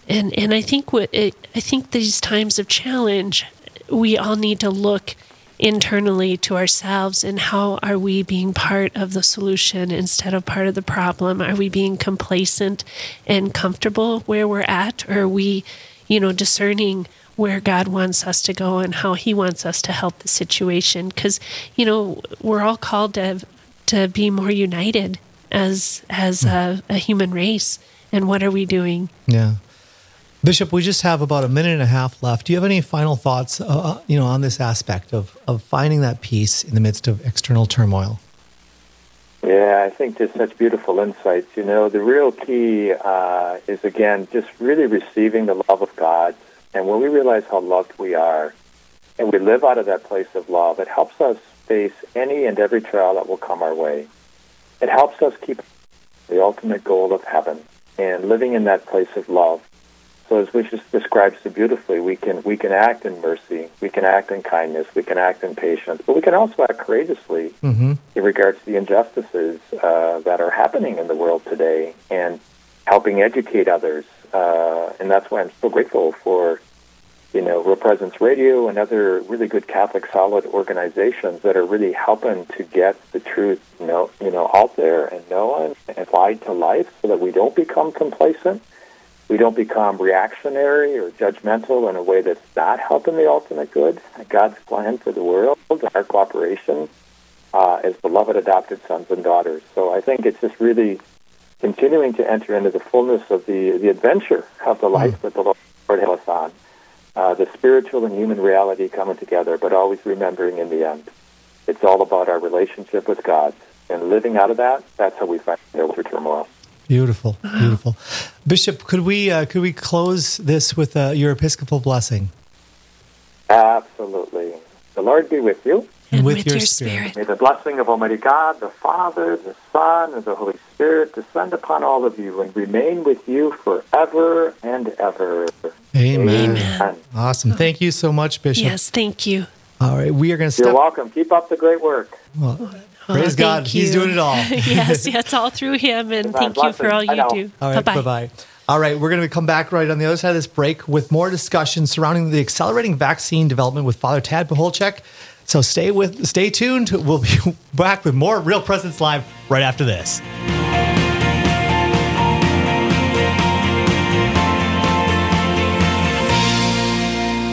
And 0.10 0.38
and 0.38 0.54
I 0.54 0.62
think 0.62 0.92
what 0.92 1.10
it, 1.14 1.36
I 1.56 1.62
think 1.62 1.92
these 1.92 2.20
times 2.20 2.60
of 2.60 2.68
challenge, 2.68 3.46
we 3.90 4.18
all 4.18 4.36
need 4.36 4.60
to 4.60 4.70
look 4.70 5.16
internally 5.58 6.36
to 6.38 6.58
ourselves 6.58 7.24
and 7.24 7.40
how 7.40 7.78
are 7.84 7.98
we 7.98 8.24
being 8.24 8.52
part 8.52 8.92
of 8.96 9.14
the 9.14 9.22
solution 9.22 9.92
instead 9.92 10.34
of 10.34 10.44
part 10.44 10.66
of 10.68 10.74
the 10.74 10.82
problem? 10.82 11.40
Are 11.42 11.56
we 11.56 11.70
being 11.70 11.98
complacent 11.98 12.84
and 13.28 13.54
comfortable 13.54 14.22
where 14.22 14.48
we're 14.48 14.62
at, 14.68 15.08
or 15.08 15.22
are 15.22 15.28
we, 15.28 15.64
you 16.12 16.20
know, 16.20 16.34
discerning 16.34 17.08
where 17.38 17.62
God 17.62 17.88
wants 17.88 18.28
us 18.28 18.42
to 18.44 18.54
go 18.54 18.80
and 18.80 18.96
how 18.96 19.14
He 19.14 19.34
wants 19.34 19.66
us 19.66 19.82
to 19.84 19.92
help 19.92 20.20
the 20.20 20.28
situation? 20.28 21.08
Because 21.08 21.40
you 21.76 21.86
know 21.86 22.22
we're 22.42 22.62
all 22.62 22.78
called 22.78 23.14
to 23.14 23.46
to 23.88 24.08
be 24.10 24.30
more 24.30 24.52
united 24.52 25.20
as 25.52 26.04
as 26.10 26.44
a, 26.44 26.84
a 26.90 26.96
human 26.96 27.32
race. 27.32 27.80
And 28.12 28.28
what 28.28 28.44
are 28.44 28.52
we 28.52 28.66
doing? 28.66 29.10
Yeah. 29.26 29.56
Bishop, 30.44 30.74
we 30.74 30.82
just 30.82 31.04
have 31.04 31.22
about 31.22 31.44
a 31.44 31.48
minute 31.48 31.72
and 31.72 31.82
a 31.82 31.86
half 31.86 32.22
left. 32.22 32.48
Do 32.48 32.54
you 32.54 32.58
have 32.58 32.66
any 32.66 32.82
final 32.82 33.16
thoughts, 33.16 33.62
uh, 33.62 34.02
you 34.08 34.18
know, 34.18 34.26
on 34.26 34.42
this 34.42 34.60
aspect 34.60 35.14
of, 35.14 35.38
of 35.48 35.62
finding 35.62 36.02
that 36.02 36.20
peace 36.22 36.64
in 36.64 36.74
the 36.74 36.82
midst 36.82 37.08
of 37.08 37.26
external 37.26 37.68
turmoil? 37.68 38.20
Yeah, 39.44 39.84
I 39.86 39.90
think 39.90 40.20
just 40.20 40.36
such 40.36 40.58
beautiful 40.58 41.00
insights. 41.00 41.48
You 41.58 41.64
know, 41.64 41.90
the 41.90 42.00
real 42.00 42.32
key 42.32 42.94
uh, 42.94 43.58
is, 43.68 43.84
again, 43.84 44.28
just 44.32 44.48
really 44.60 44.86
receiving 44.86 45.48
the 45.48 45.56
love 45.56 45.82
of 45.82 45.96
God. 45.96 46.36
And 46.74 46.88
when 46.88 47.02
we 47.02 47.08
realize 47.08 47.44
how 47.50 47.60
loved 47.60 47.98
we 47.98 48.14
are 48.14 48.54
and 49.18 49.32
we 49.34 49.40
live 49.40 49.64
out 49.64 49.78
of 49.78 49.88
that 49.88 50.04
place 50.04 50.28
of 50.36 50.50
love, 50.50 50.80
it 50.80 50.88
helps 50.88 51.20
us 51.20 51.38
face 51.66 51.94
any 52.16 52.46
and 52.46 52.60
every 52.60 52.82
trial 52.82 53.16
that 53.16 53.28
will 53.28 53.38
come 53.38 53.64
our 53.64 53.74
way. 53.74 54.08
It 54.80 54.90
helps 54.90 55.22
us 55.22 55.34
keep 55.42 55.62
the 56.28 56.42
ultimate 56.42 56.84
goal 56.84 57.12
of 57.12 57.24
heaven 57.24 57.62
and 57.98 58.30
living 58.30 58.54
in 58.54 58.66
that 58.66 58.86
place 58.86 59.10
of 59.16 59.28
love. 59.28 59.62
So 60.32 60.38
as 60.38 60.54
we 60.54 60.64
just 60.64 60.90
described 60.94 61.40
so 61.44 61.50
beautifully, 61.50 62.00
we 62.00 62.16
can 62.16 62.42
we 62.44 62.56
can 62.56 62.72
act 62.72 63.04
in 63.04 63.20
mercy, 63.20 63.68
we 63.82 63.90
can 63.90 64.06
act 64.06 64.32
in 64.32 64.42
kindness, 64.42 64.88
we 64.96 65.04
can 65.04 65.18
act 65.18 65.44
in 65.44 65.56
patience, 65.56 66.02
but 66.06 66.16
we 66.16 66.22
can 66.22 66.34
also 66.34 66.64
act 66.64 66.78
courageously 66.78 67.54
Mm-hmm. 67.62 67.94
in 68.16 68.24
regards 68.24 68.58
to 68.60 68.66
the 68.66 68.78
injustices 68.78 69.60
uh, 69.84 70.20
that 70.22 70.40
are 70.40 70.50
happening 70.50 71.00
in 71.00 71.08
the 71.10 71.16
world 71.16 71.44
today 71.44 71.94
and 72.10 72.40
helping 72.86 73.22
educate 73.22 73.68
others. 73.68 74.06
Uh, 74.32 74.94
and 75.02 75.12
that's 75.12 75.30
why 75.30 75.42
I'm 75.42 75.52
so 75.60 75.68
grateful 75.70 76.14
for, 76.14 76.62
you 77.34 77.42
know, 77.42 77.62
Real 77.62 77.76
Presence 77.76 78.22
Radio 78.22 78.70
and 78.70 78.78
other 78.78 79.20
really 79.32 79.48
good 79.48 79.68
Catholic 79.68 80.06
solid 80.14 80.46
organizations 80.46 81.42
that 81.42 81.58
are 81.58 81.66
really 81.66 81.92
helping 81.92 82.46
to 82.58 82.64
get 82.64 82.96
the 83.12 83.20
truth, 83.20 83.62
you 83.82 83.86
know, 83.86 84.10
you 84.22 84.32
know, 84.32 84.50
out 84.54 84.78
there 84.78 85.08
and 85.08 85.30
known 85.30 85.76
and 85.90 85.98
applied 85.98 86.42
to 86.44 86.54
life 86.54 86.90
so 87.02 87.10
that 87.10 87.20
we 87.20 87.32
don't 87.32 87.54
become 87.54 87.92
complacent. 87.92 88.64
We 89.32 89.38
don't 89.38 89.56
become 89.56 89.98
reactionary 89.98 90.98
or 90.98 91.10
judgmental 91.10 91.90
in 91.90 91.96
a 91.96 92.04
way 92.04 92.20
that's 92.22 92.42
not 92.54 92.82
helping 92.82 93.16
the 93.16 93.30
ultimate 93.30 93.72
good, 93.72 94.02
God's 94.28 94.60
plan 94.66 94.98
for 94.98 95.14
the 95.14 95.24
world, 95.24 95.58
our 95.96 96.04
cooperation 96.04 96.90
uh, 97.54 97.76
as 97.82 97.96
beloved 97.96 98.36
adopted 98.36 98.86
sons 98.88 99.10
and 99.10 99.24
daughters. 99.24 99.64
So 99.74 99.96
I 99.96 100.02
think 100.02 100.26
it's 100.26 100.42
just 100.42 100.60
really 100.60 101.00
continuing 101.62 102.12
to 102.16 102.30
enter 102.30 102.58
into 102.58 102.72
the 102.72 102.82
fullness 102.82 103.24
of 103.32 103.46
the, 103.46 103.78
the 103.78 103.88
adventure 103.88 104.46
of 104.66 104.82
the 104.82 104.90
life 104.90 105.22
that 105.22 105.34
the 105.34 105.44
Lord 105.44 105.58
has 105.88 106.10
us 106.10 106.28
on. 106.28 106.52
Uh, 107.16 107.34
the 107.34 107.48
spiritual 107.54 108.04
and 108.04 108.14
human 108.14 108.42
reality 108.42 108.90
coming 108.90 109.16
together, 109.16 109.58
but 109.58 109.72
always 109.72 110.06
remembering 110.06 110.58
in 110.58 110.70
the 110.70 110.86
end, 110.86 111.10
it's 111.68 111.86
all 111.86 112.02
about 112.02 112.28
our 112.28 112.40
relationship 112.42 113.08
with 113.08 113.24
God. 113.24 113.54
And 113.90 114.10
living 114.10 114.36
out 114.36 114.52
of 114.52 114.58
that, 114.58 114.84
that's 114.98 115.18
how 115.18 115.26
we 115.26 115.38
find 115.38 115.58
over 115.76 116.04
turmoil. 116.04 116.50
Beautiful, 116.92 117.38
beautiful. 117.42 117.96
Bishop, 118.46 118.84
could 118.84 119.00
we 119.00 119.32
uh, 119.32 119.46
could 119.46 119.62
we 119.62 119.72
close 119.72 120.36
this 120.36 120.76
with 120.76 120.98
uh, 120.98 121.12
your 121.16 121.32
Episcopal 121.32 121.80
blessing 121.80 122.32
Absolutely. 123.50 124.52
The 124.96 125.02
Lord 125.02 125.30
be 125.30 125.40
with 125.40 125.66
you. 125.66 125.88
And 126.12 126.26
with, 126.26 126.46
your, 126.46 126.60
spirit. 126.60 127.16
May 127.16 127.24
the 127.24 127.38
blessing 127.38 127.80
of 127.80 127.88
Almighty 127.88 128.18
God, 128.18 128.60
the 128.60 128.68
Father, 128.68 129.38
the 129.38 129.56
Son, 129.72 130.14
and 130.14 130.26
the 130.26 130.36
Holy 130.36 130.58
Spirit 130.74 131.16
descend 131.16 131.54
upon 131.54 131.82
all 131.82 132.04
of 132.04 132.20
you 132.20 132.42
and 132.42 132.54
remain 132.54 133.06
with 133.06 133.26
you 133.26 133.54
forever 133.64 134.54
and 134.62 134.90
ever. 135.00 135.48
Amen. 135.96 136.58
Amen. 136.58 136.98
Awesome. 137.16 137.54
Thank 137.54 137.80
you 137.80 137.92
so 137.92 138.12
much, 138.12 138.42
Bishop. 138.42 138.66
Yes, 138.66 138.90
thank 138.90 139.26
you. 139.26 139.48
All 139.80 139.96
right, 139.96 140.14
we 140.14 140.34
are 140.34 140.38
going 140.38 140.52
to 140.52 140.62
You're 140.62 140.74
welcome. 140.74 141.10
Keep 141.10 141.32
up 141.32 141.48
the 141.48 141.56
great 141.56 141.82
work. 141.82 142.20
Well, 142.38 142.76
praise 143.14 143.34
uh, 143.34 143.38
God, 143.38 143.56
thank 143.64 143.68
He's 143.68 143.92
doing 143.92 144.12
it 144.12 144.18
all. 144.18 144.36
yes, 144.50 145.06
yes, 145.06 145.08
it's 145.08 145.34
all 145.34 145.50
through 145.50 145.78
him. 145.78 146.12
And 146.12 146.28
Amen. 146.28 146.54
thank 146.54 146.58
you 146.58 146.74
for 146.74 146.92
all 146.92 147.04
you 147.04 147.16
do. 147.30 147.52
All 147.62 147.74
right, 147.74 147.84
bye 147.84 147.96
bye 147.96 148.02
bye. 148.02 148.30
All 148.70 148.80
right, 148.80 148.98
we're 148.98 149.10
going 149.10 149.22
to 149.22 149.28
come 149.28 149.46
back 149.46 149.72
right 149.72 149.90
on 149.90 149.98
the 149.98 150.06
other 150.06 150.16
side 150.16 150.30
of 150.30 150.36
this 150.36 150.48
break 150.48 150.88
with 150.88 151.12
more 151.12 151.30
discussion 151.30 151.88
surrounding 151.88 152.32
the 152.32 152.40
accelerating 152.40 152.96
vaccine 152.96 153.48
development 153.48 153.86
with 153.86 153.98
Father 153.98 154.22
Tad 154.22 154.48
Pacholczyk. 154.48 155.00
So 155.46 155.62
stay 155.62 155.92
with, 155.92 156.26
stay 156.26 156.50
tuned. 156.50 156.92
We'll 156.92 157.18
be 157.18 157.30
back 157.74 158.06
with 158.06 158.16
more 158.16 158.40
Real 158.40 158.62
Presence 158.62 159.02
Live 159.02 159.26
right 159.50 159.64
after 159.64 159.84
this. 159.84 160.22